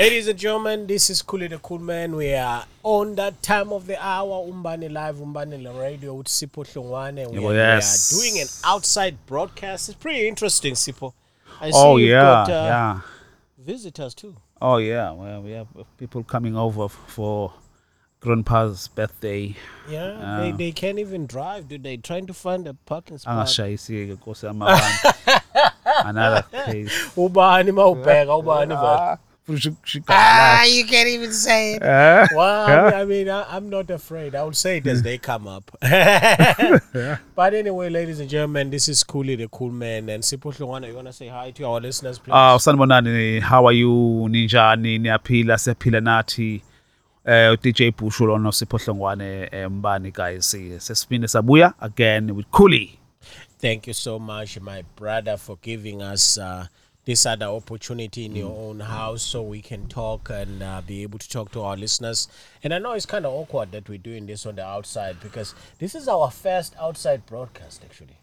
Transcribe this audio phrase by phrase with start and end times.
[0.00, 2.16] Ladies and gentlemen, this is Kuli the Cool Man.
[2.16, 7.30] We are on that time of the hour, Umbani Live, Umbani Radio with Sipo Hlongwane.
[7.30, 8.10] We, yes.
[8.10, 9.90] we are doing an outside broadcast.
[9.90, 11.12] It's pretty interesting, Sipo.
[11.60, 13.00] I Oh yeah, got uh, yeah.
[13.58, 14.34] visitors too.
[14.62, 15.10] Oh yeah.
[15.10, 15.68] Well, we have
[15.98, 17.52] people coming over for
[18.20, 19.54] grandpa's birthday.
[19.86, 20.56] Yeah, they, Ah.
[20.56, 21.82] they can't even drive, dude.
[21.82, 23.46] They trying to find a parking spot.
[23.46, 25.42] Nkosi yamabandla.
[26.06, 27.10] Another case.
[27.18, 29.20] Ubani mawubheka ubani
[29.50, 29.60] vele.
[29.60, 31.82] Futhi shi- Ah, you can't even say it.
[31.82, 32.26] Eh?
[32.34, 34.34] Well, I mean, I, I'm not afraid.
[34.34, 35.70] I will say it as they come up.
[37.36, 40.08] But anyway, ladies and gentlemen, this is Cooley the Cool Man.
[40.08, 42.32] And Sipo Hlongwane, you want to say hi to our listeners, please?
[42.34, 43.88] Ah, sanibonani how are you
[44.30, 46.62] ninjani niyaphila siyaphila nathi
[47.26, 52.98] eh DJ Bushu lona siphohlongwane mbani guys sesibine sabuya again with Kuli
[53.60, 56.64] Thank you so much, my brother, for giving us uh,
[57.04, 61.18] this other opportunity in your own house so we can talk and uh, be able
[61.18, 62.28] to talk to our listeners.
[62.62, 65.54] And I know it's kind of awkward that we're doing this on the outside because
[65.78, 68.16] this is our first outside broadcast, actually.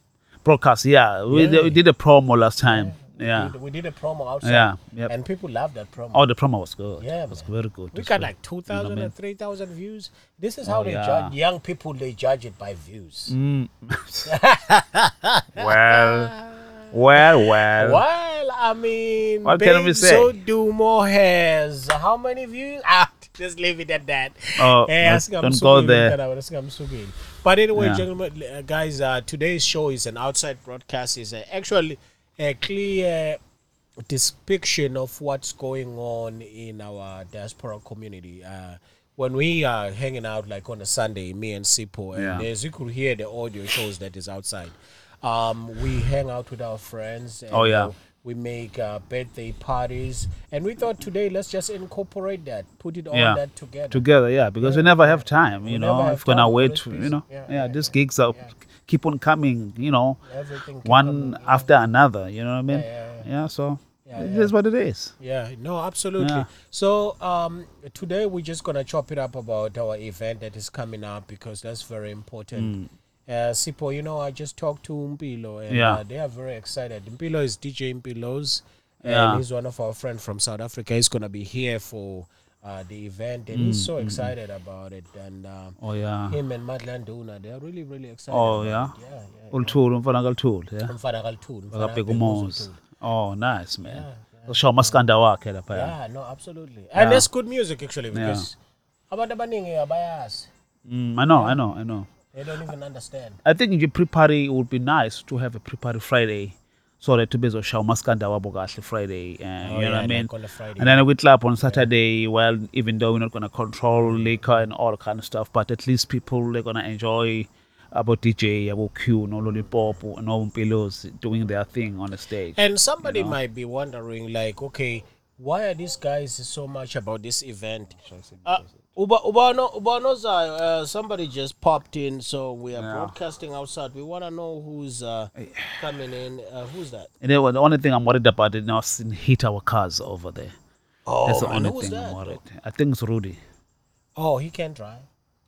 [0.44, 1.64] broadcast yeah we, Yeah.
[1.64, 4.52] we did a promo last time yeah We did, we did a promo outside.
[4.52, 5.12] Yeah, yep.
[5.12, 6.12] And people loved that promo.
[6.16, 7.52] oh the promo was good Yeah, it was man.
[7.58, 8.28] very good We got good.
[8.28, 9.03] like 2,000 man.
[9.06, 10.12] and 3,000 views.
[10.39, 11.06] This is how Oh, they yeah.
[11.06, 13.30] judge young people, they judge it by views.
[13.34, 13.67] Mm.
[15.56, 16.53] well
[16.91, 20.09] well well Well, I mean, What can we say?
[20.09, 21.88] So do more hairs.
[21.91, 22.81] How many views?
[22.85, 24.31] Ah, just leave it at that.
[24.59, 26.11] Oh, Eh, don't- go there.
[26.11, 27.07] umntana wena, asingamsukeli.
[27.44, 27.95] But anyway, Yeah.
[27.97, 31.17] gentlemen, uh, guys, uh, today's show is an outside broadcast.
[31.17, 31.97] is uh, actually
[32.39, 33.38] a clear
[34.07, 38.44] depiction of what's going on in our diaspora community.
[38.44, 38.77] Uh,
[39.16, 42.49] when we are hanging out, like on a Sunday, me and Sipo, and Yeah.
[42.51, 44.69] as you could hear the audio shows that is outside,
[45.23, 47.43] um, we hang out with our friends.
[47.43, 47.85] And, Oh, yeah.
[47.85, 47.91] uh,
[48.23, 53.07] we make uh, birthday parties, and we thought today let's just incorporate that, put it
[53.07, 53.35] all Yeah.
[53.35, 53.88] that together.
[53.88, 56.79] together yeah because we never have time you We know if we're gonna wait always
[56.81, 57.03] to, busy.
[57.03, 58.49] you know Yeah, yeah, yeah, these yeah, gigs are yeah.
[58.85, 61.53] keep on coming you know Everything one yeah.
[61.56, 64.41] after another you know what I mean Yeah, yeah, yeah so Yeah, it yeah.
[64.44, 66.35] is what it is Yeah, no, absolutely.
[66.35, 66.45] Yeah.
[66.69, 71.06] So um, today we're just gonna chop it up about our event that is coming
[71.06, 72.89] up because that's very important.
[73.27, 75.75] Uh, Sipo, you know, I just talked to Mpilo and Mm.
[75.77, 75.93] Yeah.
[75.95, 77.03] uh, they are very excited.
[77.05, 78.61] Mpilo is DJ Mpilos,
[79.03, 79.38] and Yeah.
[79.38, 80.93] he's one of our friends from South Africa.
[80.93, 82.25] He's gonna be here for
[82.63, 85.05] uh, the event, and he's Mm, so excited about it.
[85.25, 88.38] And uh, oh yeah him and Madlan Duna, they are really, really excited.
[88.38, 88.85] Oh, yeah?
[88.85, 89.01] it.
[89.01, 89.95] yeah, yeah.
[89.95, 92.69] umfana kalithuli yeah Mfana Kaltun, Mfana akabheka Bheka umuzi uMozi
[93.01, 94.13] oh nice man Yeah,
[94.47, 96.83] ushawa amaskanda wakhe lapha Yeah, no, absolutely.
[96.91, 97.17] And Yeah.
[97.17, 98.57] it's good music actually because
[99.11, 100.47] abantu abaningi abayazi.
[100.85, 102.05] mm, I know I know I know
[102.38, 103.34] They don't even understand.
[103.46, 106.53] I think nje pre-party would be nice to have a pre-party Friday
[107.06, 110.08] so that to bezoshaya umaskanda wabo kahle Friday uh, Oh, you know yeah, what I
[110.08, 110.80] mean like on a Friday.
[110.80, 114.59] and then we club on Saturday well even though we're not going to control liquor
[114.66, 117.48] and all kind of stuff but at least people they're going to enjoy
[117.92, 122.54] about DJ about Q no lollipop and all pillows doing their thing on the stage
[122.58, 125.04] And somebody might be wondering, like, okay,
[125.38, 127.96] why are these guys so much about this event?
[128.46, 128.59] Uh,
[128.97, 130.28] Uba, Ubano, Ubanoza,
[130.59, 132.94] uh, somebody just popped in, so we are Yeah.
[132.94, 133.94] broadcasting outside.
[133.94, 135.30] We want to know who's uh,
[135.81, 136.41] coming in.
[136.52, 137.07] Uh, who's that?
[137.22, 140.31] and then, the only thing I'm worried about is now seeing hit our cars over
[140.31, 140.52] there
[141.06, 142.06] Oh, that's the man, only thing that?
[142.09, 143.38] I'm worried I think it's Rudy
[144.16, 145.00] Oh, he can't drive.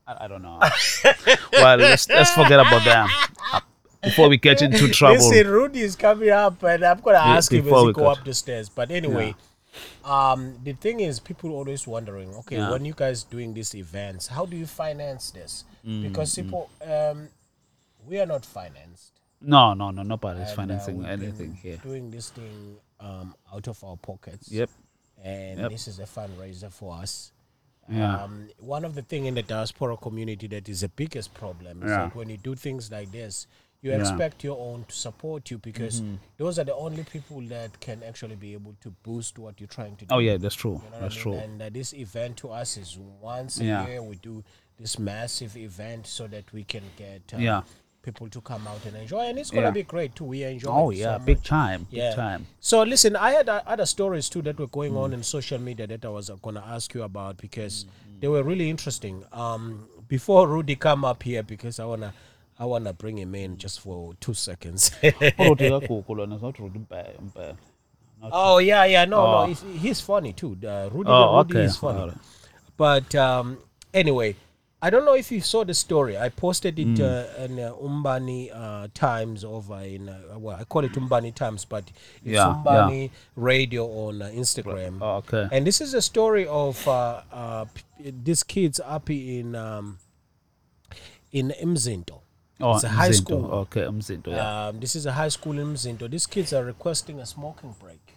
[0.08, 0.60] I, I don't know
[1.54, 3.08] well let's, let's forget about them
[3.52, 3.60] Uh,
[4.04, 7.52] before we get into trouble Listen, Rudy is coming up, and I'm gonna Be- ask
[7.52, 8.70] him as he go up the stairs.
[8.70, 9.36] But anyway,
[10.04, 12.72] um, the thing is, people always wondering, okay, Yeah.
[12.72, 15.64] when you guys doing these events, how do you finance this?
[15.86, 17.30] Mm, Because people, um,
[18.08, 19.14] we are not financed.
[19.42, 21.78] No, no, no, nobody's uh, financing anything here.
[21.78, 24.52] Doing this thing um, out of our pockets.
[24.52, 24.70] Yep.
[25.24, 25.72] And Yep.
[25.72, 27.32] this is a fundraiser for us.
[27.90, 28.24] Yeah.
[28.24, 31.90] Um, one of the thing in the diaspora community that is the biggest problem is
[31.90, 31.98] Yeah.
[32.06, 33.48] that when you do things like this,
[33.82, 33.98] you Yeah.
[33.98, 34.02] Mm-hmm.
[34.02, 36.02] expect your own to support you because
[36.38, 39.96] those are the only people that can actually be able to boost what you're trying
[39.98, 40.14] to do.
[40.16, 40.82] Oh yeah, that's true.
[40.84, 41.24] You know That's I mean?
[41.24, 41.34] true.
[41.36, 43.88] And uh, this event to us is once a Yeah.
[43.88, 44.44] year we do
[44.78, 47.62] this massive event so that we can get uh, Yeah.
[48.02, 49.72] people to come out and enjoy, and it's gonna Yeah.
[49.72, 50.26] be great too.
[50.26, 50.70] We enjoy.
[50.72, 51.48] Oh it yeah, so big much.
[51.48, 52.16] time, big Yeah.
[52.16, 52.48] time.
[52.60, 54.98] So listen, I had uh, other stories too that were going Mm.
[55.04, 58.28] on in social media that I was uh, gonna ask you about because Mm, they
[58.28, 59.24] were really interesting.
[59.32, 62.14] Um, before Rudy come up here because I wanna.
[62.60, 64.92] I wanna bring him in just for two seconds.
[65.02, 67.56] Urudy kagugu lona, it's not Rudy Mpe- Mpe.
[68.22, 69.42] Not- oh yeah, yeah, no, Oh.
[69.42, 70.58] no, he's, he's funny too.
[70.64, 72.12] Uh, Rudy, Oh, Rudy okay, is funny.
[72.76, 73.60] But um,
[73.94, 74.36] anyway,
[74.82, 76.18] I don't know if you saw the story.
[76.18, 77.04] I posted it Hmm.
[77.04, 81.64] uh, in uh, Umbani uh, Times over in uh, well, I call it Umbani Times,
[81.66, 81.84] but
[82.26, 85.00] it's Yeah, Umbani Radio on uh, Instagram.
[85.02, 85.48] Oh, okay.
[85.52, 89.98] And this is a story of uh, uh, p- these kids up in um,
[91.32, 92.22] in Mzinto.
[92.62, 93.16] Oh, it's a high Mzinto.
[93.16, 93.46] school.
[93.52, 94.28] Okay, Mzinto.
[94.28, 94.68] Yeah.
[94.68, 96.10] Um, this is a high school in Mzinto.
[96.10, 98.16] These kids are requesting a smoking break.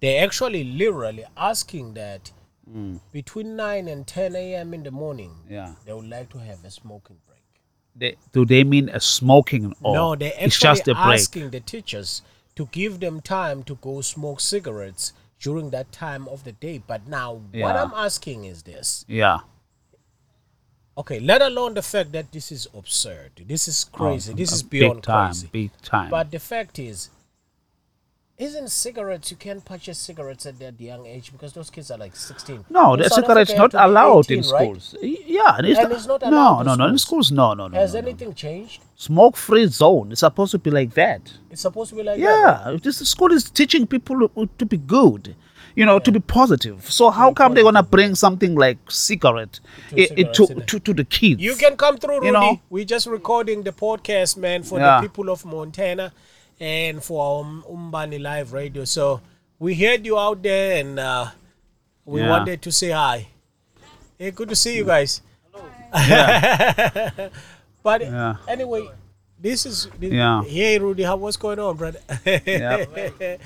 [0.00, 2.32] They're actually literally asking that
[2.68, 2.98] Mm.
[3.12, 4.74] between 9 and 10 a.m.
[4.74, 5.74] in the morning, yeah.
[5.84, 7.44] they would like to have a smoking break.
[7.94, 11.20] They, do they mean a smoking or no, they're it's actually just a break?
[11.20, 12.22] asking the teachers
[12.56, 16.82] to give them time to go smoke cigarettes during that time of the day.
[16.84, 19.38] But now, what I'm asking is this Yeah.
[20.98, 24.62] Okay, let alone the fact that this is absurd, this is oh, crazy, this is
[24.62, 25.48] beyond big time, crazy.
[25.52, 26.10] big time.
[26.10, 27.10] But the fact is,
[28.38, 32.14] isn't cigarettes you can't purchase cigarettes at that young age because those kids are like
[32.14, 32.66] 16.
[32.68, 34.62] no, In the South cigarettes Africa, not you have to be allowed in 18, right?
[34.82, 34.94] schools.
[35.02, 37.32] Y- Yeah, and it's, And not, it's not no, allowed in no, no, in schools.
[37.32, 37.78] no, no, no.
[37.78, 38.06] Has no, no.
[38.08, 38.82] anything changed?
[38.96, 40.12] Smoke-free zone.
[40.12, 41.32] It's supposed to be like that.
[41.50, 42.26] It's supposed to be like that.
[42.26, 42.72] right?
[42.72, 44.28] Yeah, this school is teaching people
[44.58, 45.34] to be good,
[45.76, 46.90] you know, to be positive.
[46.90, 50.92] So how come they're gonna bring something like cigarette To i- i- to, to, to
[50.94, 51.40] the kids?
[51.40, 52.26] You can come through, Rudy.
[52.26, 52.60] You know?
[52.70, 55.00] We're just recording the podcast, man, for Yeah.
[55.00, 56.12] the people of Montana
[56.58, 58.84] and for Um- Umbani Live Radio.
[58.84, 59.20] So
[59.58, 61.26] we heard you out there and uh,
[62.04, 62.30] we Yeah.
[62.30, 63.28] wanted to say hi.
[64.18, 65.20] Hey, good to see you guys.
[65.52, 65.68] Hello.
[67.82, 68.36] but Yeah.
[68.48, 68.88] anyway,
[69.38, 70.42] this is this, Yeah.
[70.44, 72.00] Hey, Rudy, how what's going on, brother?
[72.24, 72.86] Yeah.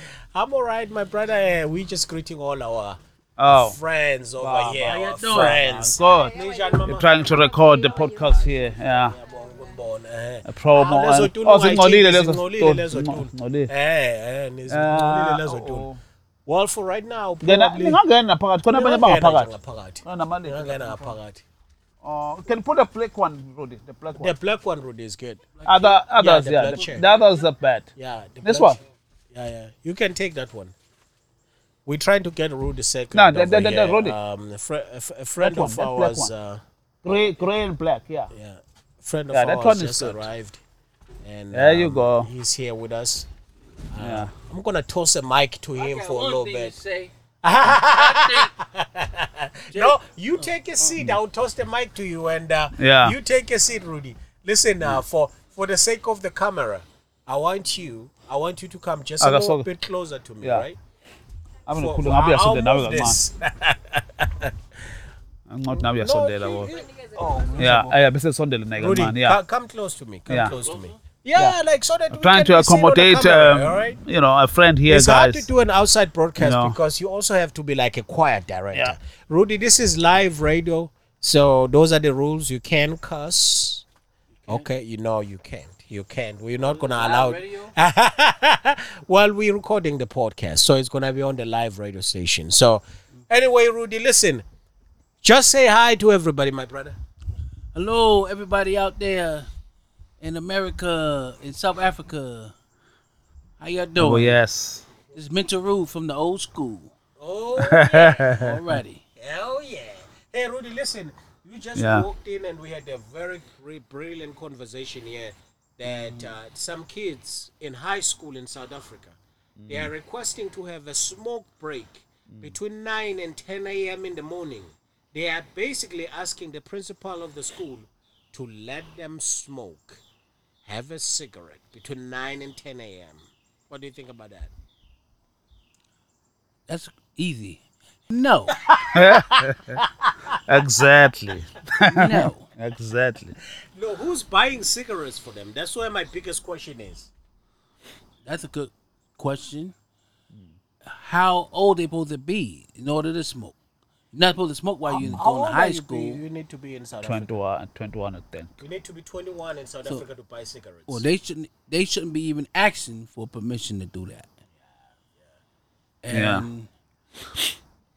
[0.35, 1.33] I'm all right, my brother.
[1.35, 2.97] Eh, We just greeting all our
[3.43, 5.35] Oh, friends over Wow, here, how you our doing?
[5.35, 5.97] friends.
[5.99, 6.33] good.
[6.35, 6.93] Ninja, mama.
[6.93, 8.75] We're trying to record the podcast here.
[8.79, 9.13] Yeah.
[9.59, 10.41] Ngibona, eh.
[10.45, 10.93] A promo.
[10.93, 12.83] Ah, and- lezotunu Oh, ungayitsheli, zingcolile lezo zingcolile stone.
[12.83, 13.29] lezotunu.
[13.31, 13.69] Zingcolile.
[13.73, 15.89] Eh, eh, nizingcolile Ah, lezotunu.
[15.91, 15.97] oh.
[16.47, 19.51] Well, for right now, Ngena probably ningangena phakathi khona abanye Ngingangena nje abangaphakathi.
[19.51, 20.03] ngaphakathi.
[20.09, 20.49] Nginamali.
[20.49, 21.43] Ngingangena ngaphakathi.
[22.05, 23.79] Oh, can you put the black one, Rudy?
[23.87, 24.27] The black one.
[24.33, 25.39] The black one, Rudy, is good.
[25.67, 26.71] Other, others, the yeah.
[26.71, 27.83] the, the others are bad.
[27.97, 28.23] Yeah.
[28.43, 28.77] This one?
[29.35, 29.67] Yeah, yeah.
[29.83, 30.75] You can take that one.
[31.87, 33.17] We're trying to get Rudy second.
[33.17, 33.95] No, the- over the- the- the here.
[33.95, 34.11] Rudy.
[34.11, 36.59] Um, a, fr- a, f- a friend That of that black ours, uh,
[37.03, 38.03] Gray, gray and black.
[38.09, 38.29] Yeah.
[38.37, 38.57] yeah,
[39.01, 40.15] friend of Yeah, that ours one is just good.
[40.15, 40.59] arrived.
[41.27, 42.23] And There you um, go.
[42.23, 43.27] He's here with us.
[43.97, 44.29] Uh, Yeah.
[44.53, 46.75] I'm gonna toss a mic to him for a little bit.
[46.75, 47.11] Say.
[49.75, 51.11] No, you take a seat.
[51.11, 53.11] I'll toss the mic to you, and uh, Yeah.
[53.11, 54.17] you take a seat, Rudy.
[54.45, 56.83] Listen, uh, for for the sake of the camera,
[57.27, 59.63] I want you, I want you to come just a little all.
[59.63, 60.59] bit closer to me, Yeah.
[60.61, 60.79] right?
[61.67, 62.99] I'm For- gonna for- put ngabe I'll uyasondela nawe move kancane.
[62.99, 63.35] this.
[65.59, 66.67] Ngathi nawe No, uyasondela you- bo.
[66.67, 66.79] you-
[67.19, 69.21] oh, Yeah, yeah, bese sondela naye kancane.
[69.21, 69.43] Yeah.
[69.43, 70.21] come close to me.
[70.25, 70.49] Come Yeah.
[70.49, 70.91] close to me.
[71.23, 73.71] Yeah, like so that we Trying can to be seen on the accommodate, camera, um,
[73.73, 73.99] all right?
[74.07, 75.03] you know, a friend here, guys.
[75.03, 76.69] it's hard to do an outside broadcast You know.
[76.71, 78.81] because you also have to be like a choir director.
[78.81, 78.97] Yeah.
[79.29, 80.91] Rudy, this is live radio,
[81.21, 82.49] so those are the rules.
[82.49, 83.85] You can cuss.
[84.49, 85.67] Okay, you know you can't.
[85.91, 86.41] You can't.
[86.41, 87.33] We're not gonna allow.
[87.33, 87.69] radio?
[89.09, 92.53] well, we're recording the podcast, so it's gonna be on the live radio station.
[92.53, 92.83] So,
[93.29, 94.45] anyway, Rudy, listen.
[95.21, 96.95] Just say hi to everybody, my brother.
[97.75, 99.47] Hello, everybody out there
[100.23, 102.55] in America, in South Africa.
[103.59, 104.13] How y'all oh, doing?
[104.13, 104.87] Oh yes.
[105.17, 106.81] It's Mental Rude from the old school.
[107.21, 109.01] Oh, Alrighty.
[109.21, 109.81] hell yeah!
[110.33, 111.11] Hey, Rudy, listen.
[111.45, 112.03] You just Yeah.
[112.03, 115.33] walked in, and we had a very bri- brilliant conversation here.
[115.81, 119.09] That uh, some kids in high school in South Africa,
[119.67, 121.87] they are requesting to have a smoke break
[122.41, 124.05] between 9 and 10 a.m.
[124.05, 124.65] in the morning.
[125.15, 127.79] They are basically asking the principal of the school
[128.35, 129.97] to let them smoke,
[130.67, 133.17] have a cigarette between 9 and 10 a.m.
[133.69, 134.51] What do you think about that?
[136.67, 137.63] That's easy.
[138.11, 138.47] No.
[140.49, 141.45] Exactly.
[141.95, 142.37] No.
[142.59, 143.35] exactly.
[143.81, 145.53] No, who's buying cigarettes for them?
[145.55, 147.11] That's where my biggest question is.
[148.27, 148.71] That's a good
[149.17, 149.75] question.
[150.85, 153.55] How old they supposed to be in order to smoke?
[154.13, 155.99] You're not supposed to smoke while you're How going to high you school.
[155.99, 157.27] be- You need to be in South Africa.
[157.27, 158.49] 21, 21 I think.
[158.63, 160.83] You need to be 21 in South So- Africa to buy cigarettes.
[160.89, 161.49] Well, they shouldn't.
[161.69, 164.27] They shouldn't be even asking for permission to do that.
[166.03, 166.39] Yeah.
[166.39, 166.69] And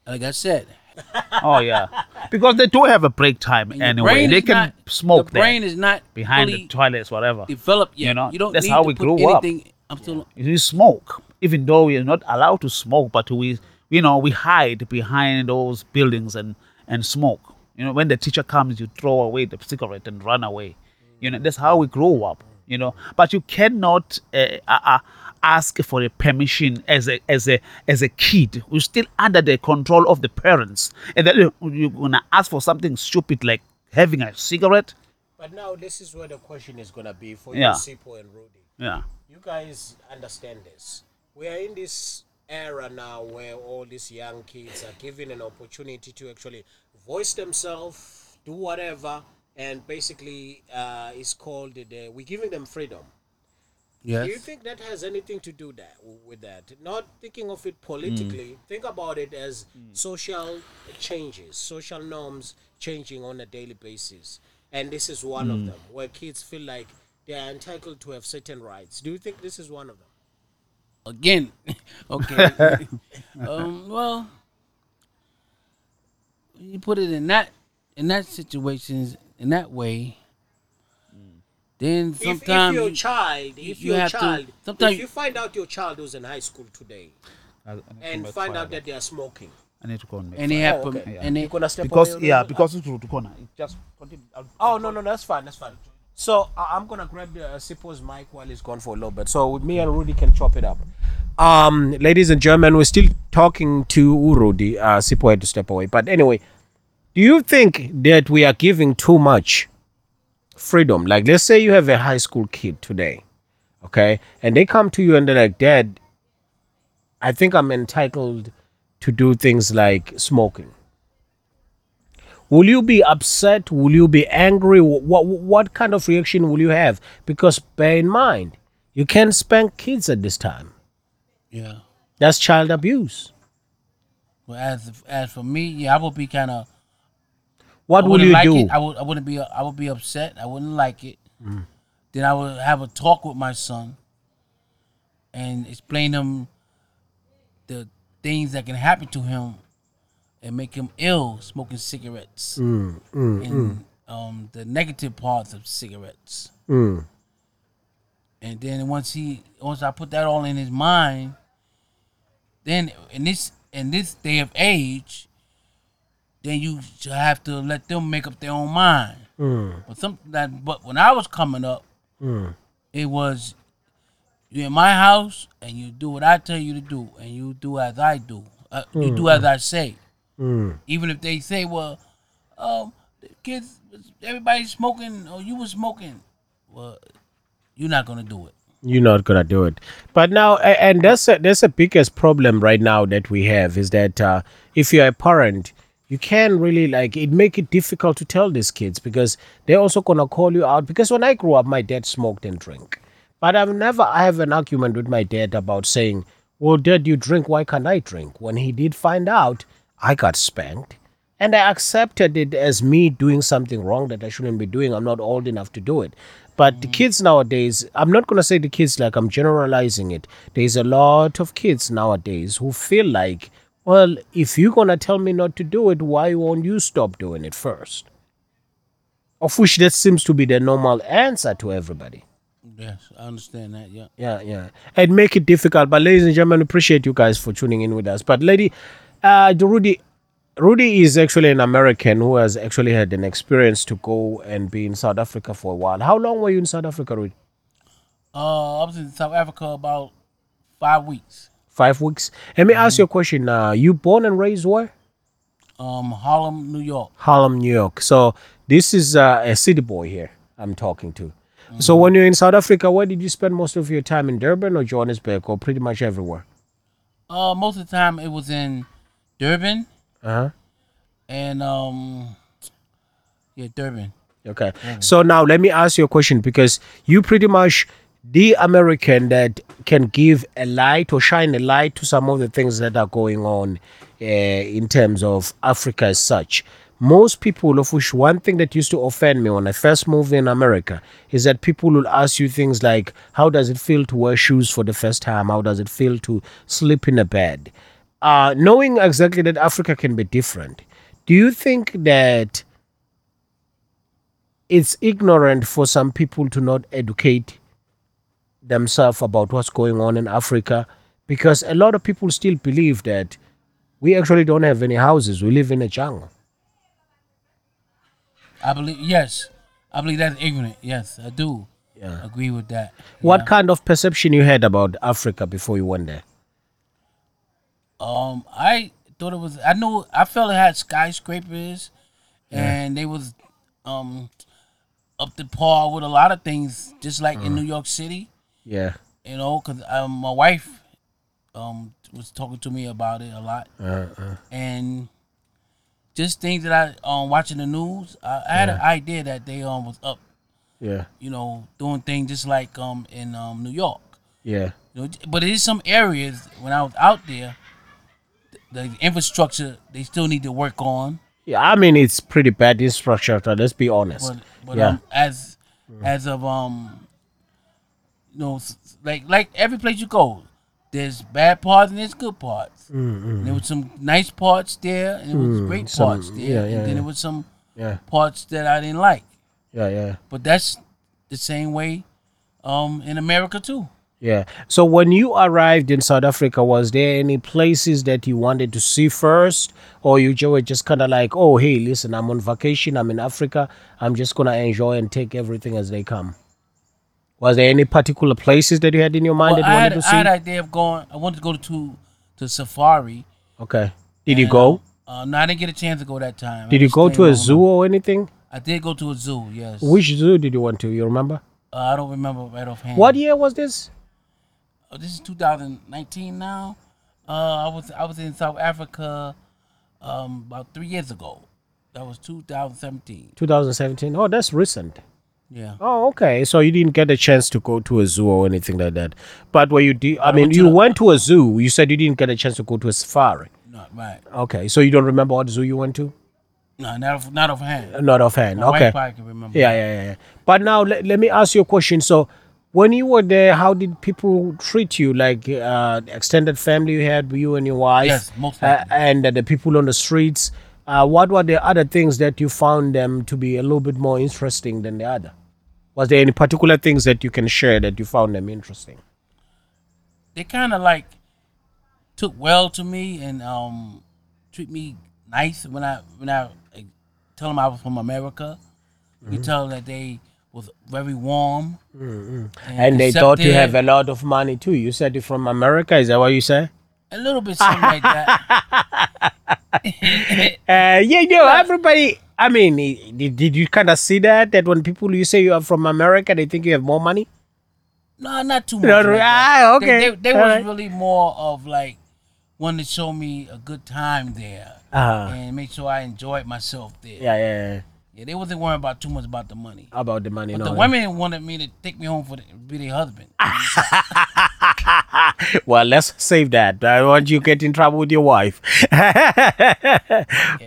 [0.08, 0.68] like I said,
[1.44, 1.88] Oh yeah.
[2.32, 4.28] Because they do have a break time and anyway.
[4.28, 7.46] They can not- smoke The brain is not behind the toilets, whatever.
[7.48, 8.10] developed yet.
[8.10, 9.44] You know, you don't that's need how we grew up.
[9.44, 10.28] anything, I'm still.
[10.36, 14.88] You smoke, even though we're not allowed to smoke, but we, you know, we hide
[14.90, 16.56] behind those buildings and
[16.88, 17.56] and smoke.
[17.76, 20.76] You know, when the teacher comes, you throw away the cigarette and run away.
[21.20, 22.44] You know, that's how we grew up.
[22.68, 25.00] You know, but you cannot uh, uh, uh,
[25.44, 28.64] ask for a permission as a as a as a kid.
[28.70, 32.96] We're still under the control of the parents, and then you're gonna ask for something
[32.98, 34.94] stupid like having a cigarette.
[35.38, 37.74] But now this is where the question is gonna be for Yeah.
[37.74, 38.64] you, Sipo and Rudy.
[38.78, 39.04] Yeah.
[39.30, 41.04] You guys understand this.
[41.36, 46.12] We are in this era now where all these young kids are given an opportunity
[46.12, 46.64] to actually
[47.06, 49.24] voice themselves, do whatever,
[49.56, 53.04] and basically uh, it's called the, we're giving them freedom.
[54.04, 54.26] Yes.
[54.26, 55.96] Do you think that has anything to do that
[56.26, 56.74] with that?
[56.82, 58.58] Not thinking of it politically.
[58.58, 58.68] Mm.
[58.68, 59.96] Think about it as mm.
[59.96, 60.60] social
[61.00, 64.42] changes, social norms changing on a daily basis,
[64.74, 65.66] and this is one of mm.
[65.68, 66.88] them where kids feel like
[67.26, 69.00] they are entitled to have certain rights.
[69.00, 70.08] Do you think this is one of them?
[71.06, 71.52] again.
[72.12, 72.88] okay.
[73.48, 74.30] um, well,
[76.60, 77.50] you put it in that
[77.96, 80.18] in that situations in that way.
[81.84, 85.00] Then If, sometimes if your you- child, if you your have to- child, sometimes- if
[85.00, 87.10] you find out your child who's in high school today
[88.02, 89.52] and find out that they are smoking,
[89.84, 90.80] I need to go and make and they fire.
[90.80, 91.18] Oh, perm- okay.
[91.20, 93.32] and they you're gonna because away yeah because it's to corner.
[93.38, 94.24] It just continue.
[94.34, 95.74] I'll- Oh no no that's fine that's fine.
[96.16, 99.12] So uh, I'm gonna grab the uh, Sipo's mic while he's gone for a little
[99.12, 99.28] bit.
[99.28, 100.78] So with me and Rudy can chop it up.
[101.38, 104.80] Um, ladies and gentlemen, we're still talking to Rudy.
[104.80, 106.40] Uh, Sipo had to step away, but anyway,
[107.16, 109.68] do you think that we are giving too much
[110.56, 111.06] freedom?
[111.06, 113.24] Like, let's say you have a high school kid today,
[113.86, 116.00] okay, and they come to you and they're like, "Dad,
[117.22, 118.52] I think I'm entitled
[119.02, 120.72] to do things like smoking."
[122.50, 123.72] Will you be upset?
[123.72, 124.80] Will you be angry?
[124.82, 127.02] What what kind of reaction will you have?
[127.26, 128.58] Because bear in mind,
[128.94, 130.74] you can't spank kids at this time.
[131.50, 131.80] yeah.
[132.20, 133.34] That's child abuse.
[134.48, 136.70] Well, as as for me, yeah, I would be kind of.
[137.88, 138.56] What I will wouldn't you like do?
[138.58, 138.70] it.
[138.70, 138.98] I would.
[138.98, 139.40] I wouldn't be.
[139.40, 140.38] I would be upset.
[140.40, 141.18] I wouldn't like it.
[142.14, 143.98] Then I would have a talk with my son,
[145.34, 146.48] and explain him
[147.68, 147.88] the
[148.22, 149.56] things that can happen to him,
[150.42, 156.52] and make him ill smoking cigarettes, and um, the negative parts of cigarettes.
[156.70, 157.06] Mm.
[158.42, 161.34] And then once he, once I put that all in his mind,
[162.64, 165.28] then in this in this day of age,
[166.44, 169.18] then you have to let them make up their own mind.
[169.88, 171.84] But some that, but when I was coming up,
[172.94, 173.56] it was
[174.50, 177.54] you in my house and you do what I tell you to do, and you
[177.56, 178.44] do as I do.
[178.72, 179.96] Uh, you do as I say.
[180.88, 182.00] Even if they say, "Well,
[182.58, 182.94] um,
[183.44, 183.80] kids,
[184.22, 186.22] everybody's smoking, or you were smoking,"
[186.72, 186.98] well,
[187.76, 188.54] you're not gonna do it.
[188.82, 189.80] You're not gonna do it.
[190.14, 193.90] But now, and that's a, that's the biggest problem right now that we have is
[193.92, 194.42] that uh,
[194.76, 195.72] if you're a parent,
[196.14, 200.00] you can't really like it make it difficult to tell these kids because they're also
[200.00, 200.86] gonna call you out.
[200.86, 203.00] Because when I grew up, my dad smoked and drank,
[203.40, 206.26] but I've never I have an argument with my dad about saying,
[206.60, 207.50] "Well, dad, you drink.
[207.50, 209.66] Why can't I drink?" When he did find out,
[210.04, 210.98] I got spanked.
[211.40, 214.94] And I accepted it as me doing something wrong that I shouldn't be doing.
[214.94, 216.14] I'm not old enough to do it.
[216.56, 216.94] But the mm.
[216.94, 220.28] kids nowadays, I'm not going to say the kids like I'm generalizing it.
[220.54, 223.50] There's a lot of kids nowadays who feel like,
[223.86, 227.18] well, if you're going to tell me not to do it, why won't you stop
[227.18, 228.06] doing it first?
[229.42, 232.24] Of which that seems to be the normal answer to everybody.
[232.78, 233.90] Yes, I understand that.
[233.92, 234.08] Yeah.
[234.18, 234.70] Yeah, yeah.
[234.96, 235.90] And make it difficult.
[235.90, 238.22] But ladies and gentlemen, appreciate you guys for tuning in with us.
[238.24, 238.72] But lady,
[239.22, 240.02] uh Rudy
[240.58, 244.86] Rudy is actually an American who has actually had an experience to go and be
[244.86, 246.00] in South Africa for a while.
[246.00, 247.34] How long were you in South Africa, Rudy?
[248.34, 250.12] Uh, I was in South Africa about
[250.80, 251.50] five weeks.
[251.74, 252.30] Five weeks.
[252.58, 253.50] Let me ask you a question.
[253.50, 254.94] Uh, you born and raised where?
[255.80, 257.12] Um, Harlem, New York.
[257.18, 258.00] Harlem, New York.
[258.00, 258.36] So
[258.68, 261.32] this is uh, a city boy here I'm talking to.
[261.80, 264.38] So when you're in South Africa, where did you spend most of your time in
[264.38, 266.46] Durban or Johannesburg or pretty much everywhere?
[267.28, 268.86] Uh, most of the time it was in
[269.40, 269.88] Durban
[270.22, 270.52] Uh-huh.
[271.28, 272.36] and um,
[273.56, 274.14] yeah, Durban.
[274.46, 274.72] Okay.
[275.00, 277.88] So now let me ask you a question because you pretty much
[278.24, 282.48] the American that can give a light or shine a light to some of the
[282.48, 283.80] things that are going on
[284.22, 286.64] uh, in terms of Africa as such.
[287.00, 290.32] Most people, of which one thing that used to offend me when I first moved
[290.32, 291.02] in America
[291.32, 294.70] is that people will ask you things like, How does it feel to wear shoes
[294.70, 295.50] for the first time?
[295.50, 297.74] How does it feel to sleep in a bed?
[298.22, 300.84] Uh, knowing exactly that Africa can be different,
[301.26, 302.64] do you think that
[304.70, 307.58] it's ignorant for some people to not educate
[308.66, 310.88] themselves about what's going on in Africa
[311.28, 313.38] because a lot of people still believe that
[314.00, 315.42] we actually don't have any houses.
[315.44, 316.30] We live in a jungle.
[318.64, 319.50] I believe yes,
[319.92, 320.78] I believe that's ignorant.
[320.82, 321.68] Yes, I do.
[321.96, 322.26] Yeah.
[322.26, 322.92] agree with that.
[323.22, 323.46] What Yeah.
[323.46, 326.24] kind of perception you had about Africa before you went there?
[328.00, 329.58] Um, I thought it was.
[329.66, 330.04] I knew.
[330.12, 331.92] I felt it had skyscrapers,
[332.52, 333.34] and they was
[333.86, 334.30] um
[335.20, 338.30] up to par with a lot of things, just like in New York City.
[338.66, 338.94] Yeah.
[339.26, 340.70] You know, because um, my wife
[341.56, 345.08] um was talking to me about it a lot, Uh, uh, and
[346.16, 348.18] just things that I um watching the news.
[348.24, 350.20] I, I had an idea that they um was up,
[350.80, 351.06] yeah.
[351.20, 354.02] you know, doing things just like um in um New York.
[354.44, 354.72] Yeah.
[354.94, 357.56] You know, but there's some areas when I was out there,
[358.72, 361.20] the, the infrastructure they still need to work on.
[361.46, 361.62] Yeah.
[361.62, 363.56] I mean, it's pretty bad infrastructure.
[363.56, 364.28] Let's be honest.
[364.28, 364.88] But but Yeah.
[364.88, 365.58] um, as
[366.04, 367.03] as of um,
[368.34, 368.60] you know,
[369.04, 370.44] like like every place you go,
[370.92, 372.90] there's bad parts and there's good parts.
[372.90, 376.40] And there was some nice parts there, and there was great Mm, some- parts there,
[376.40, 376.94] yeah, and yeah, then yeah.
[376.96, 377.98] there was some Yeah.
[378.08, 379.24] parts that I didn't like.
[379.74, 379.88] Yeah.
[379.90, 380.16] Yeah.
[380.30, 380.78] But that's
[381.30, 382.04] the same way
[382.64, 383.88] um in America too.
[384.20, 384.46] Yeah.
[384.70, 388.80] So when you arrived in South Africa, was there any places that you wanted to
[388.80, 392.96] see first, or you were just kind of like, oh, hey, listen, I'm on vacation,
[392.96, 393.68] I'm in Africa,
[394.00, 396.36] I'm just gonna enjoy and take everything as they come.
[397.44, 399.76] Was there any particular places that you had in your mind Well, that you I
[399.76, 400.16] wanted had, to I see?
[400.16, 401.06] had an idea of going.
[401.12, 401.98] I wanted to go to
[402.38, 403.26] to safari.
[403.60, 403.92] okay.
[404.26, 404.82] Did you and, go?
[405.06, 406.70] Uh, no, I didn't get a chance to go that time.
[406.70, 408.30] Did you go to a zoo or anything?
[408.50, 409.50] I did go to a zoo.
[409.52, 409.82] Yes.
[409.82, 410.88] Which zoo did you went to?
[410.88, 411.42] You remember?
[411.74, 412.98] Uh, I don't remember right offhand.
[412.98, 413.90] What year was this?
[414.90, 416.78] Oh, this is 2019 now.
[417.28, 417.32] Uh,
[417.68, 419.36] I was I was in South Africa
[420.02, 421.42] um, about three years ago.
[421.94, 423.34] That was 2017.
[423.36, 424.16] 2017.
[424.16, 425.00] Oh, that's recent.
[425.50, 425.76] Yeah.
[425.80, 426.46] Oh, okay.
[426.46, 429.14] So you didn't get a chance to go to a zoo or anything like that.
[429.52, 431.60] But where you did, I, mean, went to you the- went to a zoo.
[431.60, 433.50] You said you didn't get a chance to go to a safari.
[433.70, 434.20] Not right.
[434.34, 434.68] Okay.
[434.68, 436.12] So you don't remember what zoo you went to?
[436.80, 438.06] No, not off, not offhand.
[438.06, 438.60] Not offhand.
[438.60, 438.86] My okay.
[438.86, 439.58] wife probably can remember.
[439.58, 440.16] Yeah, yeah, yeah, yeah.
[440.46, 442.02] But now let, let me ask you a question.
[442.02, 442.28] So
[442.72, 445.14] when you were there, how did people treat you?
[445.14, 448.08] Like uh, extended family you had, you and your wife?
[448.08, 448.88] Yes, most uh, likely.
[448.92, 450.52] and uh, the people on the streets.
[450.86, 453.96] Uh, what were the other things that you found them to be a little bit
[453.96, 455.32] more interesting than the other?
[455.96, 458.98] Was there any particular things that you can share that you found them interesting?
[460.34, 461.06] They kind of like
[462.16, 464.04] took well to me and um
[464.52, 464.96] treat me
[465.32, 466.86] nice when I when I like,
[467.36, 468.58] tell them I was from America.
[469.22, 469.42] You Mm-hmm.
[469.44, 470.20] tell them that they
[470.52, 471.78] was very warm.
[472.68, 474.74] And they thought you have a lot of money too.
[474.74, 475.96] You said you're from America.
[475.98, 476.70] Is that what you say?
[477.12, 479.03] a little bit something like that.
[480.68, 482.20] Uh, yeah, no, everybody.
[482.38, 482.76] I mean,
[483.18, 484.52] did, did you kind of see that?
[484.52, 487.28] That when people you say you are from America, they think you have more money?
[488.20, 488.86] No, not too much.
[488.88, 490.10] No, like ah, okay.
[490.12, 490.66] They, they, All was right.
[490.66, 491.98] really more of like
[492.58, 496.94] wanting to show me a good time there Uh, and make sure I enjoyed myself
[497.02, 497.18] there.
[497.22, 497.82] yeah, yeah, yeah.
[498.16, 499.90] Yeah, they wasn't worrying about too much about the money.
[499.92, 500.54] About the money.
[500.54, 503.28] But no, the women wanted me to take me home for the, be their husband.
[505.66, 506.84] well, let's save that.
[506.84, 508.62] I want you get in trouble with your wife.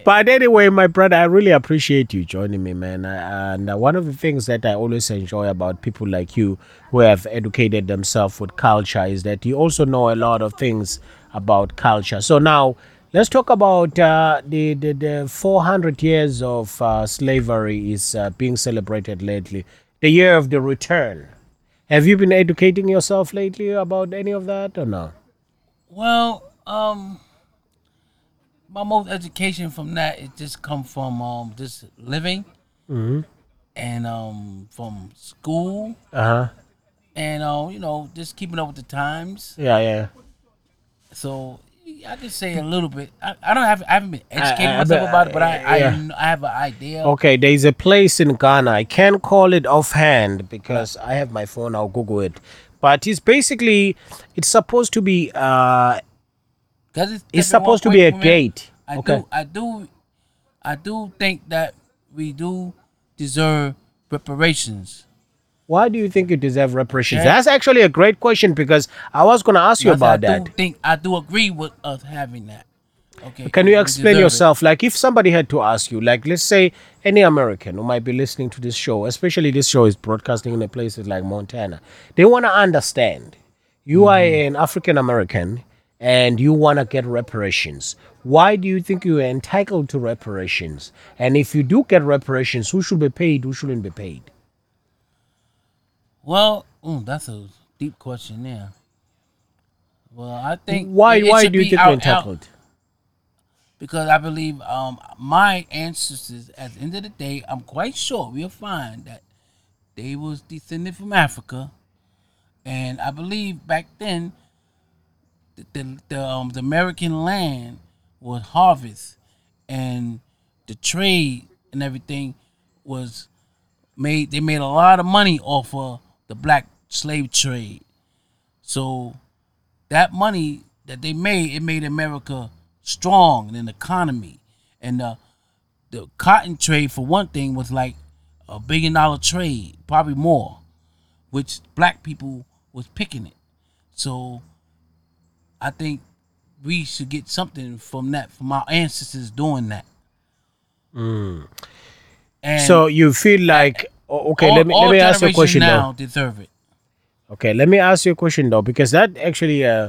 [0.05, 3.05] but anyway, my brother, I really appreciate you joining me, man.
[3.05, 6.59] And uh, one of the things that I always enjoy about people like you
[6.91, 11.01] who have educated themselves with culture is that you also know a lot of things
[11.35, 12.21] about culture.
[12.21, 12.77] So now,
[13.13, 18.57] let's talk about uh, the, the the 400 years of uh, slavery is uh, being
[18.57, 19.65] celebrated lately.
[20.01, 21.29] The year of the return.
[21.89, 25.13] Have you been educating yourself lately about any of that or no?
[25.89, 27.21] Well, um,
[28.69, 32.45] my most education from that it just come from um just living,
[32.91, 33.21] Mm-hmm.
[33.77, 36.49] and um from school, Uh huh.
[37.15, 39.55] and um you know just keeping up with the times.
[39.59, 40.07] Yeah, yeah.
[41.13, 41.61] So
[42.07, 43.11] I can say a little bit.
[43.23, 45.57] I, I don't have I haven't been educating I- myself but, about it, but I
[45.59, 46.09] I, yeah.
[46.19, 47.05] I have an idea.
[47.05, 48.71] Okay, there is a place in Ghana.
[48.71, 51.75] I can't call it offhand because I have my phone.
[51.75, 52.41] I'll Google it.
[52.81, 53.97] But it's basically
[54.35, 56.01] it's supposed to be uh
[56.95, 58.71] it's, it's supposed to be a gate.
[58.89, 59.19] I Okay.
[59.19, 59.89] do I do
[60.63, 61.75] I do think that
[62.15, 62.73] we do
[63.17, 63.75] deserve
[64.11, 65.06] reparations.
[65.67, 67.21] Why do you think you deserve reparations?
[67.25, 67.35] Yeah.
[67.35, 70.39] That's actually a great question because I was going to ask you Because about I
[70.39, 70.55] that.
[70.55, 72.67] think I do agree with us having that.
[73.25, 73.49] Okay.
[73.49, 74.25] Can you explain deserve it.
[74.25, 74.63] yourself?
[74.63, 76.73] Like, if somebody had to ask you, like, let's say
[77.05, 80.63] any American who might be listening to this show, especially this show is broadcasting in
[80.63, 81.81] a places like Montana,
[82.15, 83.37] they want to understand
[83.85, 84.49] you are Mm-hmm.
[84.49, 85.65] an African American
[85.99, 87.97] and you want to get reparations.
[88.23, 90.93] Why do you think you are entitled to reparations?
[91.19, 93.45] And if you do get reparations, who should be paid?
[93.45, 94.23] Who shouldn't be paid?
[96.27, 97.47] Well, mm, that's a
[97.79, 98.73] deep question there.
[100.13, 101.17] Well, I think Why?
[101.17, 102.49] it- it why do you think out- you're out-
[103.79, 108.29] because I believe um, my ancestors, at the end of the day, I'm quite sure
[108.31, 109.23] we'll find that
[109.95, 111.71] they was descended from Africa,
[112.65, 114.33] and I believe back then,
[115.55, 117.79] the the, the, um, the American land
[118.21, 119.17] was harvest,
[119.69, 120.19] and
[120.67, 122.35] the trade and everything
[122.83, 123.29] was
[123.97, 124.33] made.
[124.33, 127.83] They made a lot of money off of the black slave trade.
[128.63, 129.15] So
[129.89, 132.51] that money that they made, it made America
[132.83, 134.41] strong in the economy,
[134.81, 135.19] and the
[135.91, 137.95] the cotton trade for one thing was like
[138.49, 140.59] a billion dollar trade, probably more,
[141.31, 143.35] which black people was picking it.
[143.95, 144.43] So
[145.61, 146.01] I think
[146.65, 149.85] we should get something from that, from our ancestors doing that.
[150.95, 151.49] Mm.
[152.43, 154.49] And So you feel like o- okay?
[154.51, 156.05] all, let me let me ask you a question now though.
[156.05, 156.51] deserve it.
[157.31, 159.89] Okay, let me ask you a question though, because that actually uh,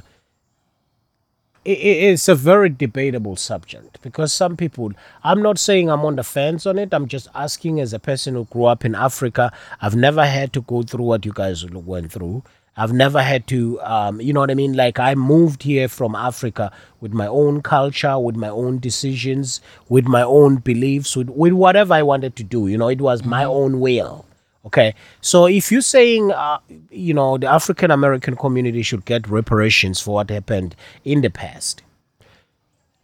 [1.66, 4.02] i i- it's a very debatable subject.
[4.02, 4.92] Because some people,
[5.24, 6.94] I'm not saying I'm on the fence on it.
[6.94, 9.52] I'm just asking as a person who grew up in Africa.
[9.82, 12.44] I've never had to go through what you guys went through.
[12.78, 14.74] I've never had to, um, you know what I mean?
[14.74, 20.06] Like I moved here from Africa with my own culture, with my own decisions, with
[20.06, 22.68] my own beliefs, with, with whatever I wanted to do.
[22.68, 24.26] You know, it was my own will.
[24.66, 26.60] Okay, so if you're saying, uh,
[26.92, 31.84] you know, the African American community should get reparations for what happened in the past,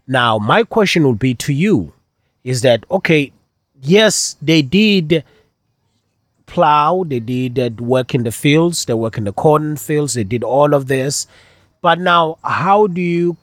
[0.06, 1.94] now my question would be to you
[2.44, 3.32] is that, okay,
[3.82, 5.24] yes, they did
[6.54, 10.24] plow, they did uh, work in the fields, they work in the corn fields, they
[10.24, 11.26] did all of this,
[11.82, 13.38] but now how do you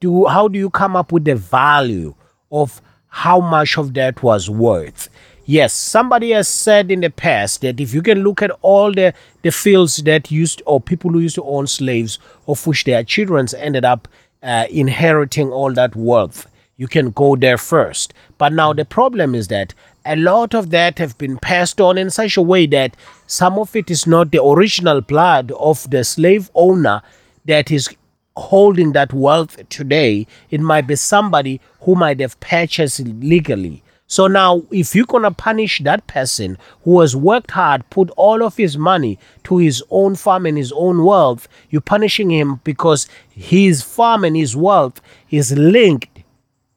[0.00, 2.14] do how do you come up with the value
[2.50, 5.10] of how much of that was worth?
[5.44, 9.12] Yes somebody has said in the past that if you can look at all the
[9.42, 13.46] the fields that used or people who used to own slaves of which their children
[13.58, 14.08] ended up
[14.42, 16.46] uh, inheriting all that wealth
[16.80, 18.14] you can go there first.
[18.38, 22.10] But now the problem is that a lot of that have been passed on in
[22.10, 26.50] such a way that some of it is not the original blood of the slave
[26.54, 27.02] owner
[27.44, 27.88] that is
[28.36, 33.82] holding that wealth today, it might be somebody who might have purchased it legally.
[34.06, 38.56] So now, if you're gonna punish that person who has worked hard, put all of
[38.56, 43.82] his money to his own farm and his own wealth, you're punishing him because his
[43.82, 46.24] farm and his wealth is linked